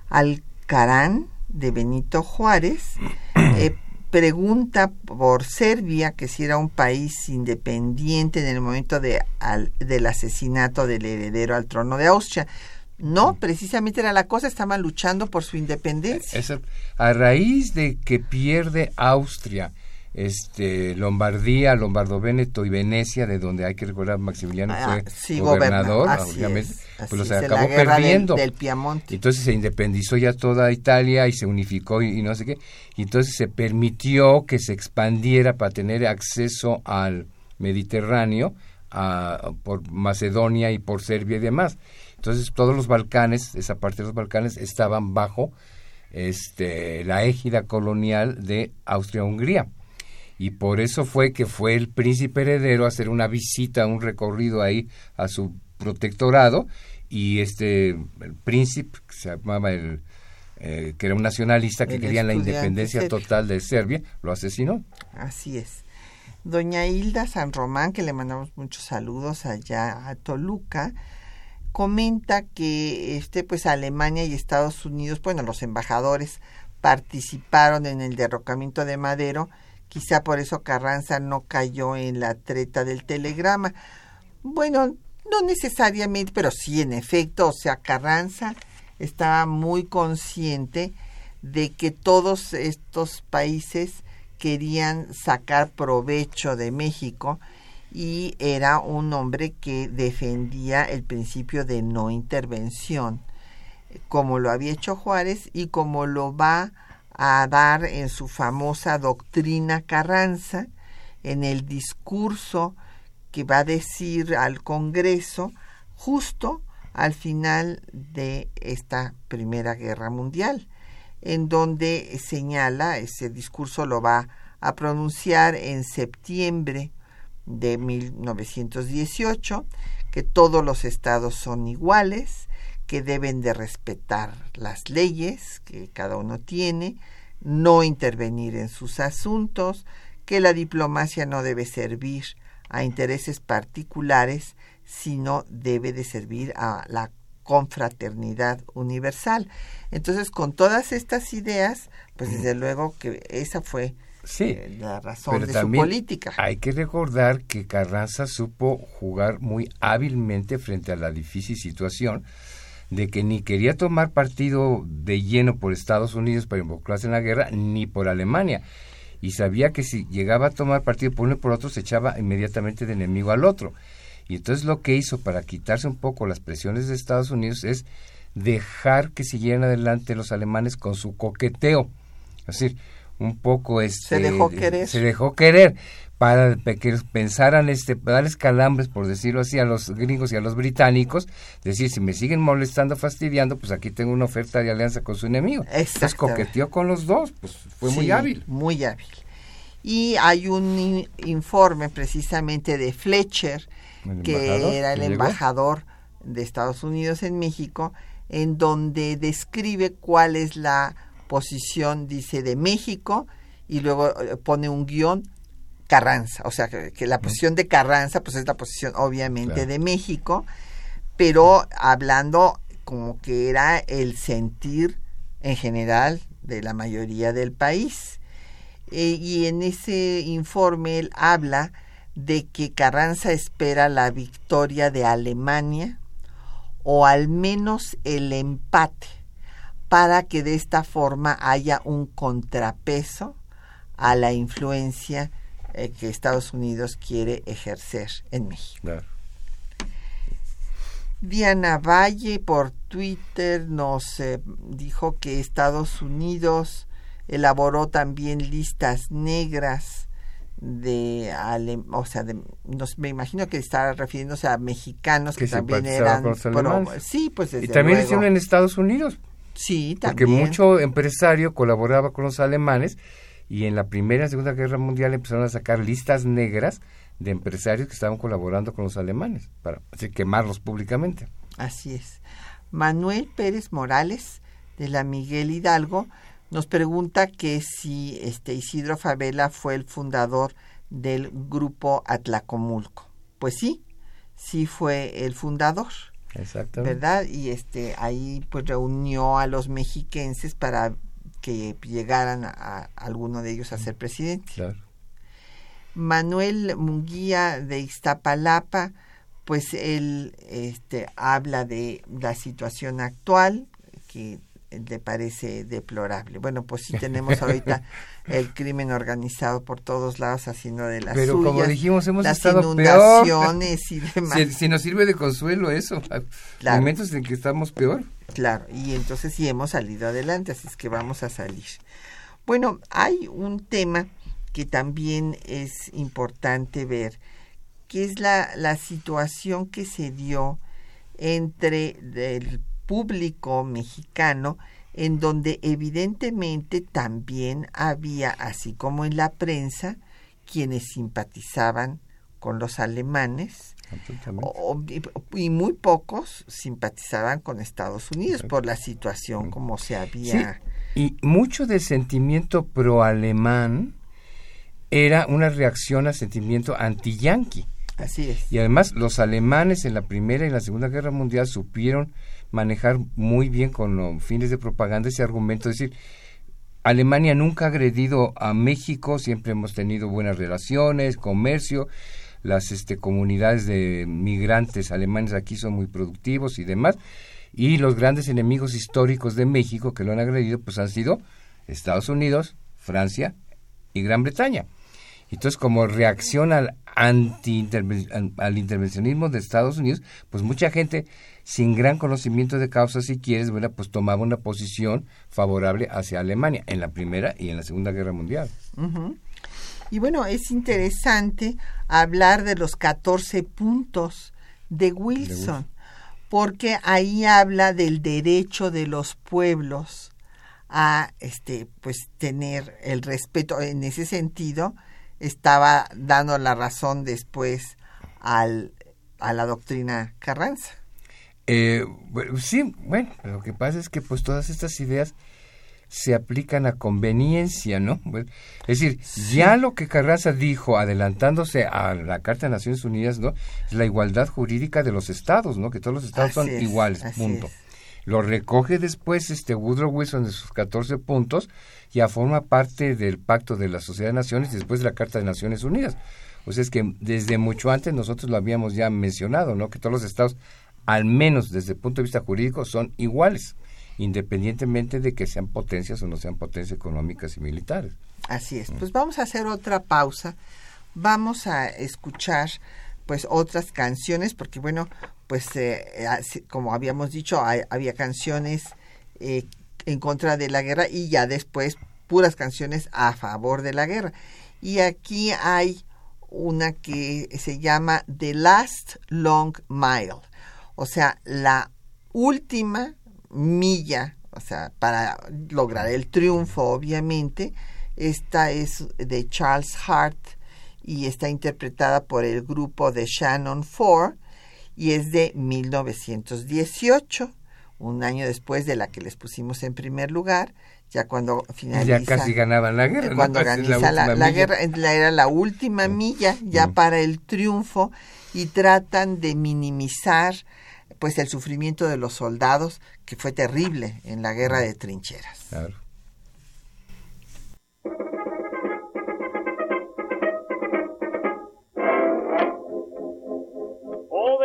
[0.10, 2.94] Alcarán de Benito Juárez
[3.36, 3.76] eh,
[4.10, 9.20] pregunta por Serbia, que si era un país independiente en el momento de,
[9.80, 12.48] del asesinato del heredero al trono de Austria.
[12.98, 16.40] No, precisamente era la cosa, estaban luchando por su independencia.
[16.96, 19.74] a raíz de que pierde Austria
[20.14, 26.08] este Lombardía, Lombardo Véneto y Venecia, de donde hay que recordar Maximiliano ah, fue gobernador,
[26.20, 26.74] obviamente,
[27.10, 28.36] pues se acabó perdiendo.
[28.36, 29.16] Del, Piamonte.
[29.16, 32.58] Entonces se independizó ya toda Italia y se unificó y, no sé qué,
[32.96, 37.26] y entonces se permitió que se expandiera para tener acceso al
[37.58, 38.54] Mediterráneo
[38.92, 41.80] a, por Macedonia y por Serbia y demás.
[42.18, 45.52] Entonces todos los Balcanes, esa parte de los Balcanes estaban bajo
[46.12, 49.66] este la égida colonial de Austria-Hungría
[50.44, 54.62] y por eso fue que fue el príncipe heredero a hacer una visita, un recorrido
[54.62, 56.68] ahí a su protectorado
[57.08, 60.02] y este el príncipe que se llamaba el
[60.58, 64.84] eh, que era un nacionalista que quería la independencia total de Serbia, lo asesinó.
[65.14, 65.86] Así es.
[66.44, 70.94] Doña Hilda San Román, que le mandamos muchos saludos allá a Toluca,
[71.72, 76.42] comenta que este pues Alemania y Estados Unidos, bueno, los embajadores
[76.82, 79.50] participaron en el derrocamiento de Madero
[79.94, 83.76] Quizá por eso Carranza no cayó en la treta del telegrama.
[84.42, 84.96] Bueno,
[85.30, 88.56] no necesariamente, pero sí en efecto, o sea, Carranza
[88.98, 90.96] estaba muy consciente
[91.44, 94.04] de que todos estos países
[94.40, 97.40] querían sacar provecho de México
[97.92, 103.22] y era un hombre que defendía el principio de no intervención,
[104.10, 106.72] como lo había hecho Juárez y como lo va a
[107.18, 110.68] dar en su famosa doctrina Carranza,
[111.24, 112.76] en el discurso
[113.32, 115.52] que va a decir al Congreso
[115.96, 116.62] justo
[116.94, 120.68] al final de esta Primera Guerra Mundial,
[121.22, 124.28] en donde señala, ese discurso lo va
[124.60, 126.92] a pronunciar en septiembre
[127.46, 129.66] de 1918,
[130.12, 132.48] que todos los estados son iguales,
[132.88, 136.98] que deben de respetar las leyes que cada uno tiene,
[137.42, 139.86] no intervenir en sus asuntos,
[140.26, 142.24] que la diplomacia no debe servir
[142.70, 144.56] a intereses particulares,
[144.86, 147.12] sino debe de servir a la
[147.44, 149.50] confraternidad universal.
[149.92, 153.96] Entonces, con todas estas ideas, pues desde luego que esa fue
[154.40, 156.34] eh, la razón de su política.
[156.38, 162.24] Hay que recordar que Carranza supo jugar muy hábilmente frente a la difícil situación
[162.96, 167.22] de que ni quería tomar partido de lleno por Estados Unidos para involucrarse en la
[167.22, 168.62] guerra, ni por Alemania.
[169.22, 172.20] Y sabía que si llegaba a tomar partido por uno y por otro, se echaba
[172.20, 173.74] inmediatamente de enemigo al otro.
[174.28, 177.86] Y entonces lo que hizo para quitarse un poco las presiones de Estados Unidos es
[178.36, 181.90] dejar que siguieran adelante los alemanes con su coqueteo.
[182.48, 182.78] Es decir,
[183.26, 184.88] un poco este, se dejó querer.
[184.88, 185.76] Se dejó querer
[186.18, 190.56] para que pensaran, este, darles calambres, por decirlo así, a los gringos y a los
[190.56, 191.28] británicos,
[191.66, 195.26] decir, si me siguen molestando, fastidiando, pues aquí tengo una oferta de alianza con su
[195.26, 195.66] enemigo.
[195.70, 198.44] Entonces coqueteó con los dos, pues fue muy hábil.
[198.48, 199.06] Muy hábil.
[199.82, 203.68] Y hay un informe precisamente de Fletcher,
[204.24, 205.84] que era el embajador
[206.24, 207.92] de Estados Unidos en México,
[208.30, 210.96] en donde describe cuál es la
[211.34, 213.26] posición, dice, de México,
[213.68, 215.24] y luego eh, pone un guion
[215.88, 220.46] Carranza, o sea, que, la posición de Carranza pues es la posición obviamente de México,
[221.18, 225.00] pero hablando como que era el sentir
[225.42, 228.20] en general de la mayoría del país.
[228.92, 231.74] Eh, y en ese informe él habla
[232.14, 236.00] de que Carranza espera la victoria de Alemania
[236.84, 239.23] o al menos el empate
[239.94, 243.36] para que de esta forma haya un contrapeso
[243.96, 245.30] a la influencia
[245.76, 248.88] eh, que Estados Unidos quiere ejercer en México.
[251.22, 256.88] Diana Valle por Twitter nos eh, dijo que Estados Unidos
[257.28, 260.08] elaboró también listas negras
[260.58, 261.32] de,
[261.92, 262.40] o sea, de,
[262.98, 266.34] me imagino que estaba refiriéndose a mexicanos que, también eran,
[267.00, 269.20] sí, pues y también hicieron en Estados Unidos.
[269.54, 270.28] Sí, también.
[270.30, 272.98] Porque mucho empresario colaboraba con los alemanes
[273.50, 276.82] y en la Primera y Segunda Guerra Mundial empezaron a sacar listas negras
[277.20, 281.28] de empresarios que estaban colaborando con los alemanes para así, quemarlos públicamente.
[281.58, 282.22] Así es.
[282.72, 284.42] Manuel Pérez Morales
[284.78, 286.08] de la Miguel Hidalgo
[286.50, 290.54] nos pregunta que si este Isidro Favela fue el fundador
[290.90, 293.08] del grupo Atlacomulco.
[293.40, 293.84] Pues sí,
[294.36, 295.92] sí fue el fundador.
[296.36, 296.96] Exactamente.
[296.96, 297.26] ¿Verdad?
[297.26, 300.96] Y este ahí pues reunió a los mexiquenses para
[301.42, 304.52] que llegaran a, alguno de ellos a ser presidente.
[304.56, 304.78] Claro.
[305.94, 308.94] Manuel Munguía de Iztapalapa,
[309.46, 313.68] pues él este, habla de la situación actual,
[314.08, 314.40] que
[314.80, 316.38] le parece deplorable.
[316.38, 317.84] Bueno, pues sí tenemos ahorita
[318.26, 322.62] el crimen organizado por todos lados haciendo de las Pero como dijimos, hemos las estado
[322.62, 324.40] inundaciones y demás.
[324.58, 326.02] Si, nos sirve de consuelo eso,
[326.64, 328.04] momentos en que estamos peor.
[328.34, 331.66] Claro, y entonces sí hemos salido adelante, así es que vamos a salir.
[332.46, 334.08] Bueno, hay un tema
[334.52, 337.20] que también es importante ver,
[337.88, 340.60] que es la, la situación que se dio
[341.18, 344.58] entre el público mexicano
[344.94, 349.98] en donde evidentemente también había, así como en la prensa,
[350.46, 352.00] quienes simpatizaban
[352.40, 353.76] con los alemanes
[355.36, 360.62] y, muy pocos simpatizaban con Estados Unidos por la situación como se había.
[360.96, 363.96] y mucho del sentimiento pro-alemán
[364.92, 367.66] era una reacción al sentimiento anti-yanqui.
[367.98, 368.52] Así es.
[368.52, 372.14] Y además los alemanes en la Primera y la Segunda Guerra Mundial supieron
[372.54, 375.98] manejar muy bien con fines de propaganda ese argumento, es decir,
[376.84, 381.88] Alemania nunca ha agredido a México, siempre hemos tenido buenas relaciones, comercio,
[382.44, 386.98] las este, comunidades de migrantes alemanes aquí son muy productivos y demás,
[387.54, 391.22] y los grandes enemigos históricos de México que lo han agredido pues han sido
[391.68, 393.34] Estados Unidos, Francia
[393.94, 394.66] y Gran Bretaña.
[395.32, 397.68] Entonces, como reacción al anti
[398.38, 401.06] al intervencionismo de Estados Unidos, pues mucha gente
[401.44, 406.64] sin gran conocimiento de causa, si quieres, bueno, pues tomaba una posición favorable hacia Alemania
[406.68, 408.50] en la Primera y en la Segunda Guerra Mundial.
[409.90, 414.34] Y bueno, es interesante hablar de los 14 puntos
[414.70, 415.68] de Wilson,
[416.30, 420.12] porque ahí habla del derecho de los pueblos
[420.70, 424.74] a este pues tener el respeto en ese sentido
[425.20, 427.78] estaba dando la razón después
[428.20, 428.74] al,
[429.20, 430.72] a la doctrina Carranza.
[431.48, 431.86] Eh,
[432.38, 435.14] sí, bueno, lo que pasa es que pues todas estas ideas
[435.94, 438.00] se aplican a conveniencia, ¿no?
[438.68, 439.00] es decir,
[439.32, 443.36] ya lo que Carranza dijo, adelantándose a la Carta de Naciones Unidas, ¿no?
[443.68, 445.70] Es la igualdad jurídica de los estados, ¿no?
[445.70, 447.48] Que todos los estados son iguales, punto.
[448.06, 451.50] Lo recoge después este Woodrow Wilson de sus 14 puntos,
[451.92, 455.20] ya forma parte del Pacto de la Sociedad de Naciones y después de la Carta
[455.20, 455.96] de Naciones Unidas.
[456.46, 459.70] O sea, es que desde mucho antes nosotros lo habíamos ya mencionado, ¿no?
[459.70, 460.36] Que todos los estados
[460.86, 463.56] al menos desde el punto de vista jurídico, son iguales,
[463.98, 467.94] independientemente de que sean potencias o no sean potencias económicas y militares.
[468.28, 468.72] Así es.
[468.72, 470.36] Pues vamos a hacer otra pausa.
[470.96, 472.50] Vamos a escuchar
[473.06, 474.88] pues otras canciones, porque bueno,
[475.28, 475.86] pues eh,
[476.50, 478.64] como habíamos dicho, había canciones
[479.20, 479.46] eh,
[479.86, 481.78] en contra de la guerra y ya después
[482.08, 484.14] puras canciones a favor de la guerra.
[484.62, 485.84] Y aquí hay
[486.30, 490.22] una que se llama The Last Long Mile
[490.76, 491.72] o sea, la
[492.12, 492.96] última
[493.30, 495.18] milla, o sea, para
[495.50, 497.54] lograr el triunfo, obviamente.
[497.96, 500.18] Esta es de Charles Hart
[500.82, 504.18] y está interpretada por el grupo de Shannon Four
[504.76, 507.32] y es de 1918,
[507.78, 510.54] un año después de la que les pusimos en primer lugar,
[510.90, 512.00] ya cuando finaliza.
[512.00, 513.16] Ya casi ganaban la guerra.
[513.16, 516.74] Cuando organiza la, guerra, era la última milla ya mm.
[516.74, 517.92] para el triunfo
[518.34, 520.36] y tratan de minimizar
[521.00, 525.40] pues el sufrimiento de los soldados que fue terrible en la guerra de trincheras.
[525.50, 525.83] Claro.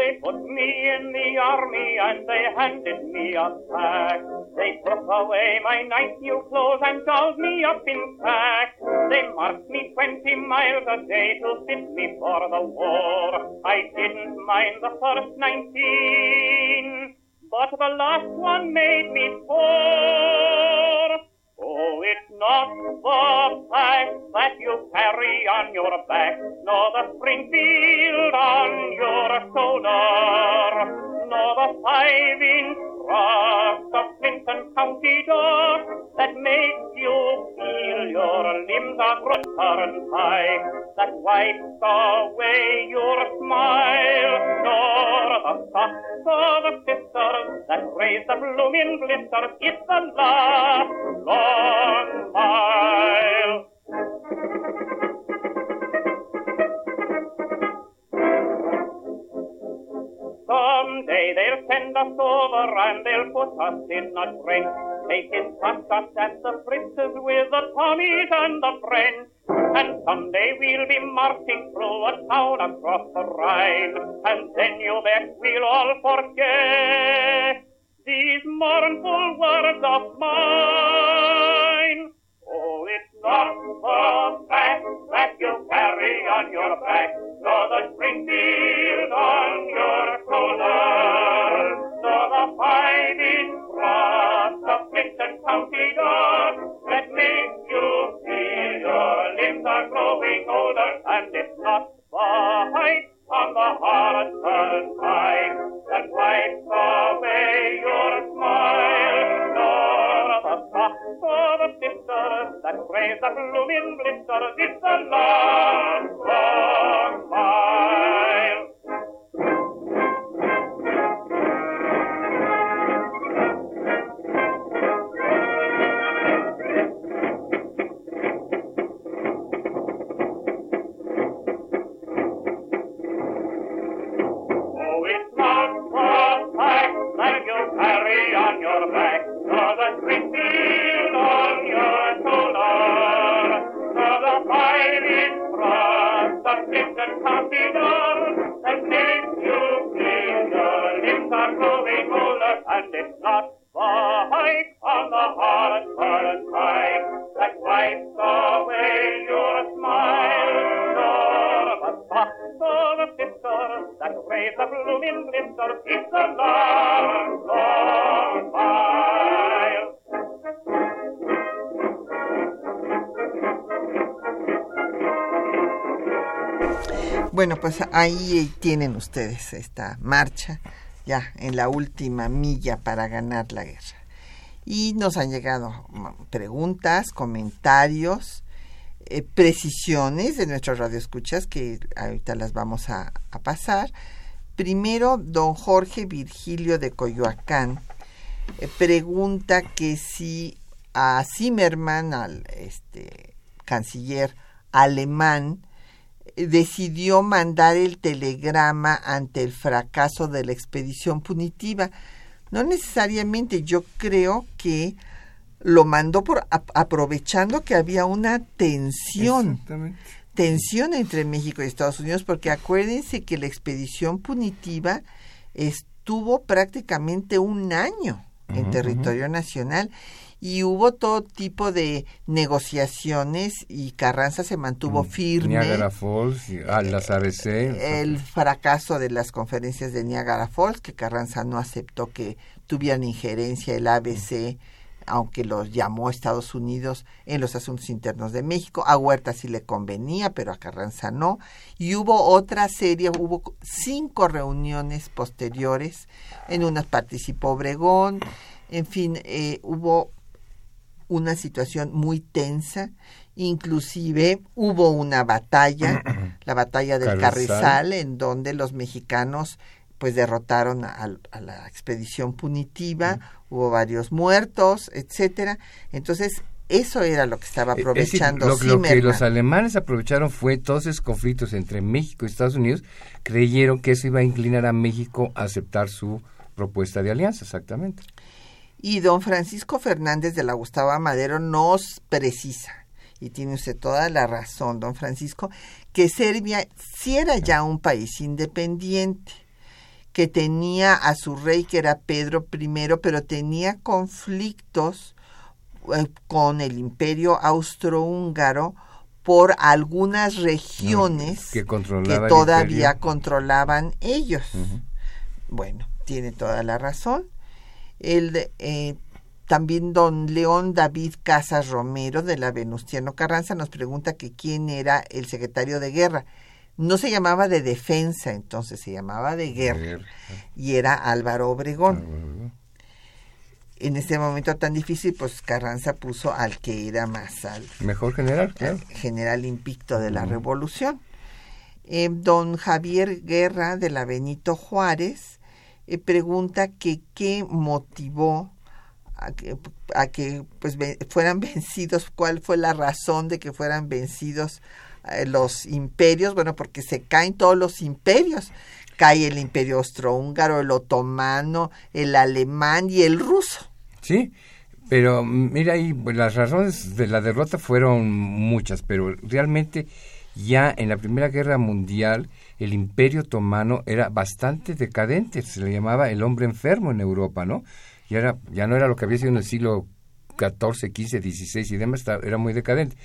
[0.09, 4.21] They put me in the army and they handed me a pack.
[4.57, 8.79] They took away my nice new clothes and dolled me up in sack.
[9.11, 13.61] They marched me twenty miles a day to fit me for the war.
[13.67, 17.17] I didn't mind the first nineteen,
[17.51, 21.38] but the last one made me poor.
[21.61, 22.69] Oh, it's not
[23.03, 31.55] the fact that you carry on your back, nor the Springfield on your shoulder, nor
[31.59, 37.17] the five-inch thrust of Clinton County door that makes you
[37.57, 40.59] feel your limbs are growing high,
[40.97, 49.01] that wipes away your smile, nor the thoughts of a sister that raise the blooming
[49.01, 49.57] blisters.
[49.61, 50.93] It's the last
[51.25, 53.69] long mile.
[60.49, 64.73] Someday they'll send us over and they'll put us in a trench,
[65.31, 69.29] can past us at the fritters with the Tommies and the French.
[69.77, 75.37] And someday we'll be marching through a town across the Rhine, and then you bet
[75.37, 77.65] we'll all forget
[78.07, 82.11] these mournful words of mine.
[82.49, 83.53] Oh, it's not
[83.85, 87.11] the fact that you carry on your back,
[87.43, 90.28] nor the Springfield on your
[177.93, 180.61] ahí tienen ustedes esta marcha,
[181.07, 183.99] ya en la última milla para ganar la guerra.
[184.65, 188.45] Y nos han llegado mm, preguntas, comentarios,
[189.07, 193.13] eh, precisiones de nuestros radioescuchas que ahorita las vamos a,
[193.43, 193.91] pasar.
[194.57, 197.81] Primero, don Jorge Virgilio de Coyoacán
[198.59, 200.59] eh, pregunta que si
[200.93, 204.35] a Zimmerman, al este, canciller
[204.73, 205.68] alemán, eh,
[206.47, 211.91] decidió mandar el telegrama ante el fracaso de la expedición punitiva.
[212.51, 214.95] No necesariamente, yo creo que
[215.61, 219.61] lo mandó por a- aprovechando que había una tensión
[220.35, 225.03] tensión entre México y Estados Unidos, porque acuérdense que la expedición punitiva
[225.53, 229.91] estuvo prácticamente un año en territorio nacional
[230.41, 235.55] y hubo todo tipo de negociaciones y Carranza se mantuvo firme.
[235.55, 237.47] Niagara Falls, ah, las ABC.
[237.47, 242.37] El fracaso de las conferencias de Niagara Falls, que Carranza no aceptó que
[242.67, 244.59] tuvieran injerencia el ABC,
[245.07, 248.85] aunque los llamó Estados Unidos en los asuntos internos de México.
[248.87, 251.39] A Huerta sí le convenía, pero a Carranza no.
[251.79, 256.09] Y hubo otra serie, hubo cinco reuniones posteriores,
[256.47, 258.21] en unas participó Obregón,
[258.71, 260.13] en fin, eh, hubo
[261.09, 262.91] una situación muy tensa,
[263.35, 266.03] inclusive hubo una batalla,
[266.45, 267.61] la batalla del Carrizal.
[267.61, 269.59] Carrizal, en donde los mexicanos
[269.99, 270.93] pues derrotaron a,
[271.33, 273.19] a la expedición punitiva,
[273.51, 275.59] hubo varios muertos, etcétera.
[275.91, 277.89] Entonces, eso era lo que estaba Es decir,
[278.23, 282.57] aprovechando lo, lo que los alemanes aprovecharon fue todos esos conflictos entre México y Estados
[282.57, 282.85] Unidos,
[283.23, 286.23] creyeron que eso iba a inclinar a México a aceptar su
[286.55, 288.03] propuesta de alianza, exactamente.
[288.81, 292.87] Y don Francisco Fernández de la Gustavo Madero nos precisa,
[293.21, 295.51] y tiene usted toda la razón, don Francisco,
[295.93, 299.33] que Serbia sí era ya un país independiente,
[300.13, 302.69] que tenía a su rey que era Pedro I,
[303.03, 305.15] pero tenía conflictos
[305.95, 308.75] eh, con el imperio austrohúngaro
[309.23, 311.65] por algunas regiones que
[312.29, 314.43] todavía controlaban ellos.
[315.49, 317.27] Bueno, tiene toda la razón.
[318.01, 318.95] El, eh,
[319.47, 325.03] también don León David Casas Romero de la Venustiano Carranza nos pregunta que quién era
[325.11, 326.27] el secretario de guerra.
[326.77, 330.05] No se llamaba de defensa, entonces se llamaba de guerra.
[330.55, 332.53] Y era Álvaro Obregón.
[333.77, 338.53] En este momento tan difícil, pues Carranza puso al que era más al mejor general,
[338.55, 338.79] claro.
[338.91, 341.01] general impicto de la revolución.
[341.85, 345.38] Eh, don Javier Guerra de la Benito Juárez
[345.89, 348.53] eh, pregunta que qué motivó
[349.17, 349.57] a que,
[349.95, 350.77] a que pues
[351.09, 354.63] fueran vencidos, cuál fue la razón de que fueran vencidos
[355.11, 358.53] eh, los imperios, bueno, porque se caen todos los imperios,
[358.97, 363.71] cae el imperio austrohúngaro, el otomano, el alemán y el ruso.
[364.03, 364.33] Sí,
[364.89, 369.87] pero mira ahí, pues, las razones de la derrota fueron muchas, pero realmente
[370.35, 372.29] ya en la Primera Guerra Mundial
[372.59, 377.63] el imperio otomano era bastante decadente, se le llamaba el hombre enfermo en Europa, ¿no?
[378.09, 379.87] Ya, era, ya no era lo que había sido en el siglo
[380.39, 382.97] XIV, XV, XVI y demás, era muy decadente.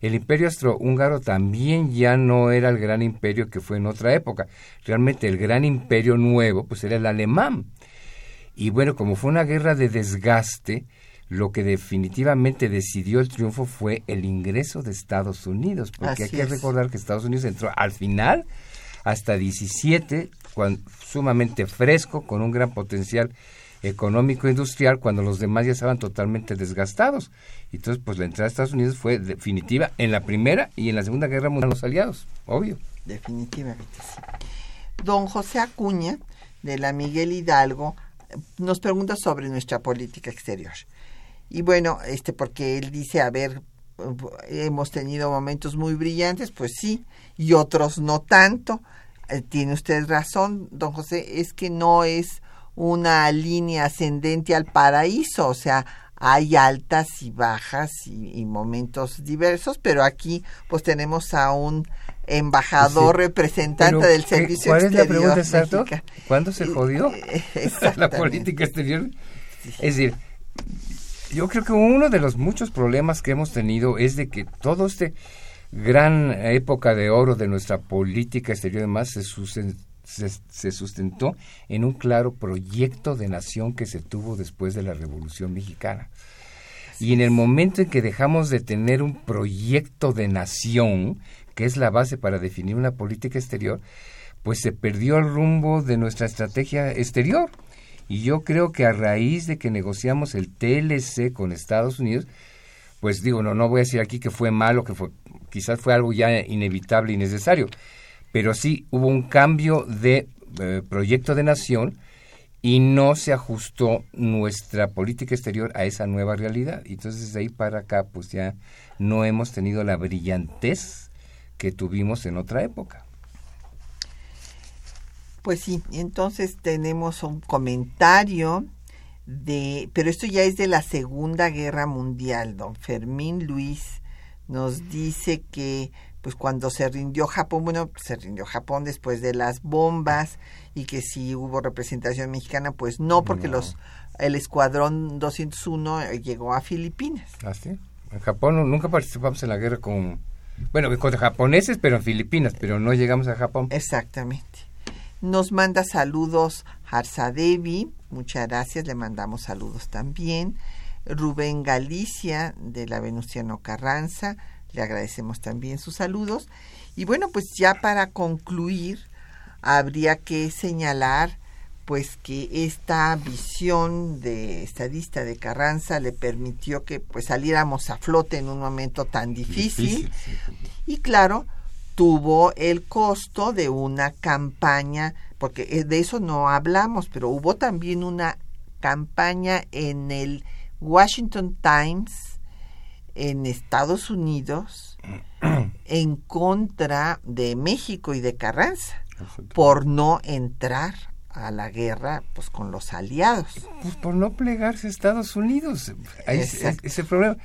[0.00, 4.48] El imperio austrohúngaro también ya no era el gran imperio que fue en otra época.
[4.84, 7.66] Realmente el gran imperio nuevo pues era el alemán.
[8.56, 10.86] Y bueno, como fue una guerra de desgaste,
[11.28, 16.46] lo que definitivamente decidió el triunfo fue el ingreso de Estados Unidos, porque hay que
[16.46, 18.44] recordar que Estados Unidos entró al final
[19.04, 20.30] hasta 17,
[21.04, 23.32] sumamente fresco, con un gran potencial
[23.82, 27.30] económico industrial cuando los demás ya estaban totalmente desgastados.
[27.72, 31.02] Entonces, pues la entrada de Estados Unidos fue definitiva en la Primera y en la
[31.02, 32.78] Segunda Guerra Mundial los aliados, obvio.
[33.04, 34.20] Definitivamente sí.
[35.02, 36.18] Don José Acuña,
[36.62, 37.96] de la Miguel Hidalgo,
[38.58, 40.72] nos pregunta sobre nuestra política exterior.
[41.50, 43.62] Y bueno, este porque él dice, a ver,
[44.48, 47.04] hemos tenido momentos muy brillantes, pues sí,
[47.36, 48.82] y otros no tanto.
[49.28, 52.42] Eh, tiene usted razón, don José, es que no es
[52.74, 55.84] una línea ascendente al paraíso, o sea,
[56.16, 61.86] hay altas y bajas y, momentos diversos, pero aquí pues tenemos a un
[62.28, 65.02] embajador representante del servicio ¿Cuál exterior.
[65.02, 66.02] es la pregunta exacta?
[66.28, 67.12] ¿Cuándo se jodió
[67.96, 69.10] la política exterior?
[69.80, 70.14] Es decir,
[71.32, 74.86] yo creo que uno de los muchos problemas que hemos tenido es de que todo
[74.86, 75.14] este
[75.72, 79.22] gran época de oro de nuestra política exterior y demás se,
[80.04, 81.34] se, sustentó
[81.68, 86.08] en un claro proyecto de nación que se tuvo después de la Revolución Mexicana.
[87.00, 91.18] Y en el momento en que dejamos de tener un proyecto de nación,
[91.54, 93.80] que es la base para definir una política exterior,
[94.42, 97.50] pues se perdió el rumbo de nuestra estrategia exterior.
[98.08, 102.26] Y yo creo que a raíz de que negociamos el TLC con Estados Unidos,
[103.00, 105.10] pues digo, no, no voy a decir aquí que fue malo, que fue,
[105.50, 107.68] quizás fue algo ya inevitable y necesario,
[108.32, 110.28] pero sí hubo un cambio de
[110.60, 111.98] eh, proyecto de nación
[112.62, 116.82] y no se ajustó nuestra política exterior a esa nueva realidad.
[116.84, 118.54] Entonces de ahí para acá pues ya
[118.98, 121.10] no hemos tenido la brillantez
[121.58, 123.01] que tuvimos en otra época.
[125.42, 128.64] Pues sí, entonces tenemos un comentario
[129.26, 132.56] de, pero esto ya es de la Segunda Guerra Mundial.
[132.56, 134.02] Don Fermín Luis
[134.48, 135.90] nos dice que
[136.20, 140.38] pues cuando se rindió Japón, bueno, se rindió Japón después de las bombas
[140.74, 143.76] y que si hubo representación mexicana, pues no, porque los
[144.18, 147.30] el escuadrón 201 eh, llegó a Filipinas.
[147.44, 147.78] ¿Ah, sí?
[148.12, 150.20] En Japón nunca participamos en la guerra con,
[150.70, 153.68] bueno, con japoneses, pero en Filipinas, pero no llegamos a Japón.
[153.70, 154.71] Exactamente.
[155.22, 156.64] Nos manda saludos
[157.32, 160.56] Devi, muchas gracias, le mandamos saludos también.
[161.06, 164.36] Rubén Galicia de la Venustiano Carranza,
[164.72, 166.48] le agradecemos también sus saludos.
[166.96, 168.98] Y bueno, pues ya para concluir,
[169.60, 171.38] habría que señalar
[171.84, 178.38] pues que esta visión de estadista de Carranza le permitió que pues saliéramos a flote
[178.38, 180.10] en un momento tan difícil,
[180.84, 181.46] y claro
[182.02, 188.02] tuvo el costo de una campaña porque eh, de eso no hablamos pero hubo también
[188.02, 188.38] una
[188.80, 190.44] campaña en el
[190.80, 192.40] Washington Times
[193.14, 194.98] en Estados Unidos
[195.84, 199.04] en contra de México y de Carranza
[199.54, 200.94] por no entrar
[201.28, 203.68] a la guerra pues con los aliados.
[203.80, 205.92] Pues por no plegarse a Estados Unidos.
[206.26, 207.36] Ahí es, ese problema.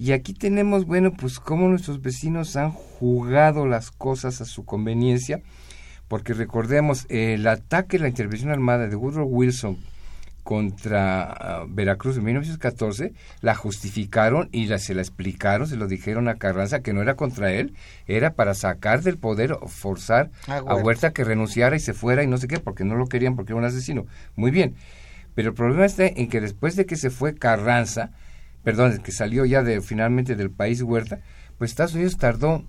[0.00, 5.40] Y aquí tenemos, bueno, pues cómo nuestros vecinos han jugado las cosas a su conveniencia,
[6.06, 9.76] porque recordemos, el ataque, la intervención armada de Woodrow Wilson
[10.44, 16.28] contra ah, Veracruz en 1914, la justificaron y la, se la explicaron, se lo dijeron
[16.28, 17.74] a Carranza que no era contra él,
[18.06, 21.12] era para sacar del poder o forzar a Huerta.
[21.12, 23.58] que renunciara y se fuera y no sé qué, porque no lo querían porque era
[23.58, 24.06] un asesino.
[24.36, 24.76] Muy bien.
[25.34, 28.12] Pero el problema está en que después de que se fue Carranza,
[28.62, 31.20] perdón, que salió ya de finalmente del país Huerta,
[31.58, 32.64] pues Estados Unidos tardó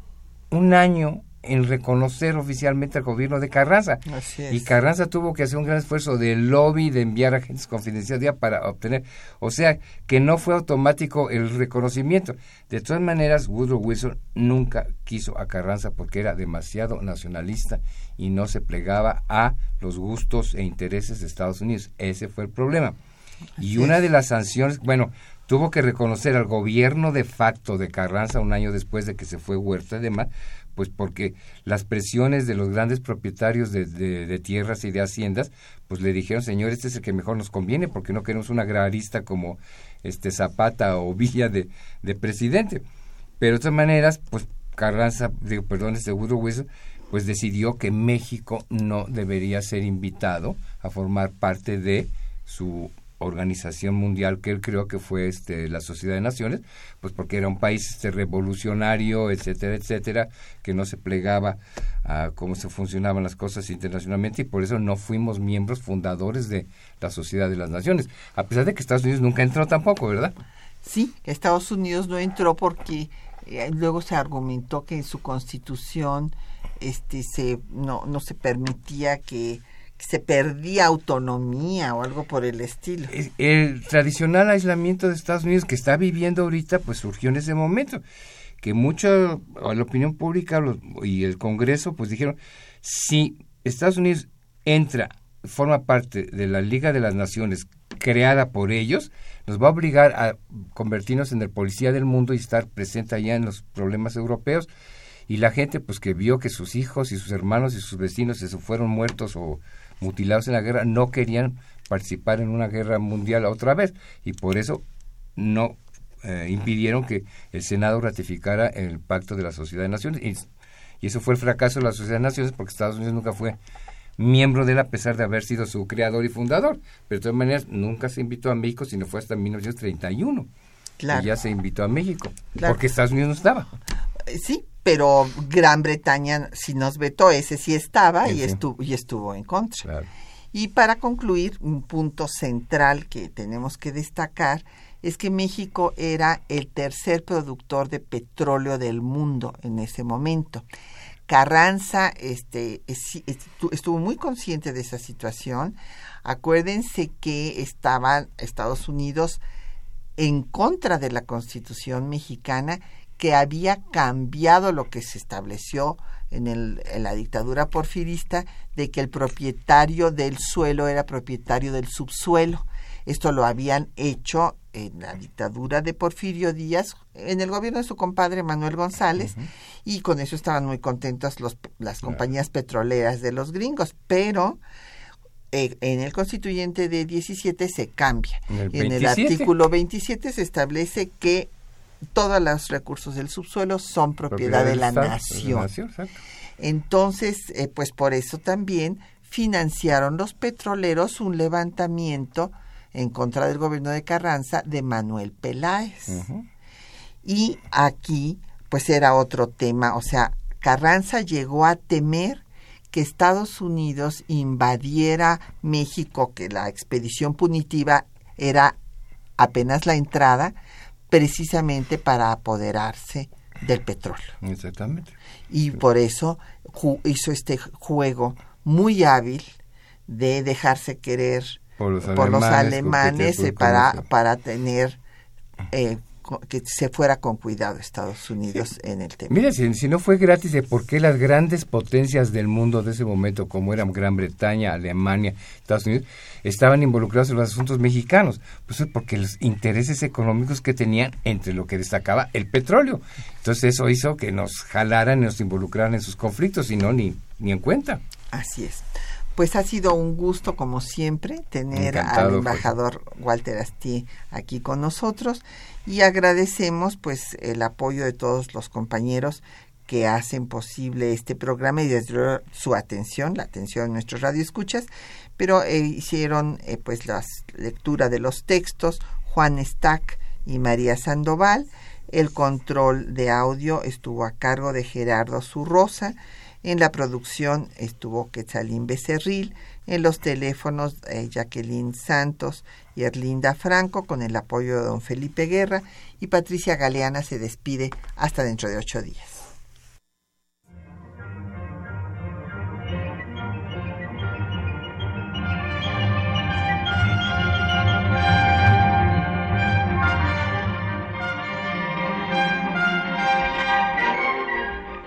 [0.49, 3.99] un año en reconocer oficialmente al gobierno de Carranza.
[4.51, 8.67] Y Carranza tuvo que hacer un gran esfuerzo de lobby, de enviar agentes confidenciales para
[8.67, 9.03] obtener.
[9.39, 12.35] O sea, que no fue automático el reconocimiento.
[12.69, 17.79] De todas maneras, Woodrow Wilson nunca quiso a Carranza porque era demasiado nacionalista
[18.17, 21.91] y no se plegaba a los gustos e intereses de Estados Unidos.
[21.97, 22.95] Ese fue el problema.
[23.57, 25.11] Y una de las sanciones, bueno,
[25.49, 29.39] tuvo que reconocer al gobierno de facto de Carranza un año después de que se
[29.39, 30.27] fue Huerta y demás,
[30.75, 31.33] pues porque
[31.63, 35.51] las presiones de los grandes propietarios de, tierras y de haciendas,
[35.87, 38.59] pues le dijeron, señor, este es el que mejor nos conviene, porque no queremos un
[38.59, 39.57] agrarista como
[40.03, 41.67] este Zapata o Villa de,
[42.13, 42.83] presidente.
[43.39, 46.47] Pero de todas maneras, pues Carranza, digo, perdón, este Woodrow
[47.09, 52.07] pues decidió que México no debería ser invitado a formar parte de
[52.45, 56.61] su organización mundial que él creó que fue este la Sociedad de Naciones,
[56.99, 60.29] pues porque era un país este revolucionario, etcétera, etcétera,
[60.63, 61.57] que no se plegaba
[62.03, 66.65] a cómo se funcionaban las cosas internacionalmente y por eso no fuimos miembros fundadores de
[67.01, 70.33] la Sociedad de las Naciones, a pesar de que Estados Unidos nunca entró tampoco, ¿verdad?
[70.81, 73.09] Sí, Estados Unidos no entró porque
[73.45, 76.33] eh, luego se argumentó que en su constitución
[76.79, 79.59] este se no no se permitía que
[79.99, 83.07] se perdía autonomía o algo por el estilo.
[83.37, 88.01] El tradicional aislamiento de Estados Unidos que está viviendo ahorita, pues surgió en ese momento,
[88.61, 90.61] que mucho, la opinión pública
[91.03, 92.37] y el Congreso, pues dijeron,
[92.81, 94.29] si Estados Unidos
[94.65, 95.09] entra,
[95.43, 97.67] forma parte de la Liga de las Naciones
[97.99, 99.11] creada por ellos,
[99.47, 100.37] nos va a obligar a
[100.73, 104.67] convertirnos en el policía del mundo y estar presente allá en los problemas europeos.
[105.27, 108.39] Y la gente, pues que vio que sus hijos y sus hermanos y sus vecinos
[108.39, 109.59] se fueron muertos o
[109.99, 113.93] mutilados en la guerra no querían participar en una guerra mundial otra vez.
[114.23, 114.83] Y por eso
[115.35, 115.77] no
[116.23, 120.21] eh, impidieron que el Senado ratificara el pacto de la Sociedad de Naciones.
[120.21, 120.37] Y,
[121.05, 123.55] eso fue el fracaso de la Sociedad de Naciones porque Estados Unidos nunca fue
[124.17, 126.79] miembro de él a pesar de haber sido su creador y fundador.
[127.07, 130.47] Pero de todas maneras nunca se invitó a México sino fue hasta 1931
[130.97, 131.23] claro.
[131.23, 133.69] y ya se invitó a México porque Estados Unidos no estaba.
[134.45, 139.43] Sí pero Gran Bretaña si nos vetó, ese sí estaba y, Estuvo, y estuvo en
[139.43, 140.01] contra.
[140.51, 144.65] Y para concluir, un punto central que tenemos que destacar
[145.03, 150.65] es que México era el tercer productor de petróleo del mundo en ese momento.
[151.27, 155.75] Carranza este, estuvo muy consciente de esa situación.
[156.23, 159.39] Acuérdense que estaba Estados Unidos
[160.17, 162.79] en contra de la Constitución mexicana
[163.19, 165.97] que había cambiado lo que se estableció
[166.31, 168.45] en, el, en la dictadura porfirista
[168.77, 172.65] de que el propietario del suelo era propietario del subsuelo.
[173.05, 177.97] Esto lo habían hecho en la dictadura de Porfirio Díaz, en el gobierno de su
[177.97, 179.35] compadre Manuel González,
[179.83, 184.59] y con eso estaban muy contentas los, las compañías petroleras de los gringos, pero
[185.51, 188.39] eh, en el constituyente de 17 se cambia.
[188.47, 191.49] en el artículo 27 se establece que
[192.13, 195.67] todos los recursos del subsuelo son propiedad, de la nación.
[196.57, 202.51] Entonces, eh, pues por eso también financiaron los petroleros un levantamiento
[202.93, 206.07] en contra del gobierno de Carranza de Manuel Peláez.
[207.23, 208.39] Y aquí,
[208.69, 212.43] pues era otro tema, o sea, Carranza llegó a temer
[212.91, 218.05] que Estados Unidos invadiera México, que la expedición punitiva
[218.37, 218.75] era
[219.37, 220.53] apenas la entrada,
[221.09, 223.29] precisamente para apoderarse
[223.61, 224.33] del petróleo.
[224.41, 225.11] Exactamente.
[225.49, 226.39] Y por eso
[227.03, 229.43] hizo este juego muy hábil
[230.07, 231.43] de dejarse querer
[231.77, 234.99] por los alemanes, eh, para, para tener
[235.71, 235.97] eh,
[236.47, 239.33] que se fuera con cuidado Estados Unidos en el tema.
[239.33, 243.05] Mira, si, no fue gratis, ¿de por qué las grandes potencias del mundo de ese
[243.05, 246.05] momento, como eran Gran Bretaña, Alemania, Estados Unidos,
[246.43, 248.41] estaban involucrados en los asuntos mexicanos?
[248.67, 253.01] Pues porque los intereses económicos que tenían entre lo que destacaba el petróleo.
[253.37, 257.15] Entonces eso hizo que nos jalaran y nos involucraran en sus conflictos y no ni,
[257.39, 258.01] ni en cuenta.
[258.31, 258.83] Así es.
[259.39, 265.45] Pues ha sido un gusto, como siempre, tener al embajador Walter Asti aquí con nosotros
[265.85, 269.41] y agradecemos pues el apoyo de todos los compañeros
[269.87, 274.87] que hacen posible este programa y desde su atención, la atención de nuestros radioescuchas,
[275.37, 277.23] pero eh, hicieron eh, pues la
[277.55, 281.65] lectura de los textos Juan Stack y María Sandoval,
[282.11, 286.15] el control de audio estuvo a cargo de Gerardo Zurrosa,
[286.63, 289.53] en la producción estuvo Quetzalín Becerril,
[289.87, 292.63] en los teléfonos eh, Jacqueline Santos
[292.95, 295.81] y Erlinda Franco con el apoyo de don Felipe Guerra
[296.19, 299.38] y Patricia Galeana se despide hasta dentro de ocho días.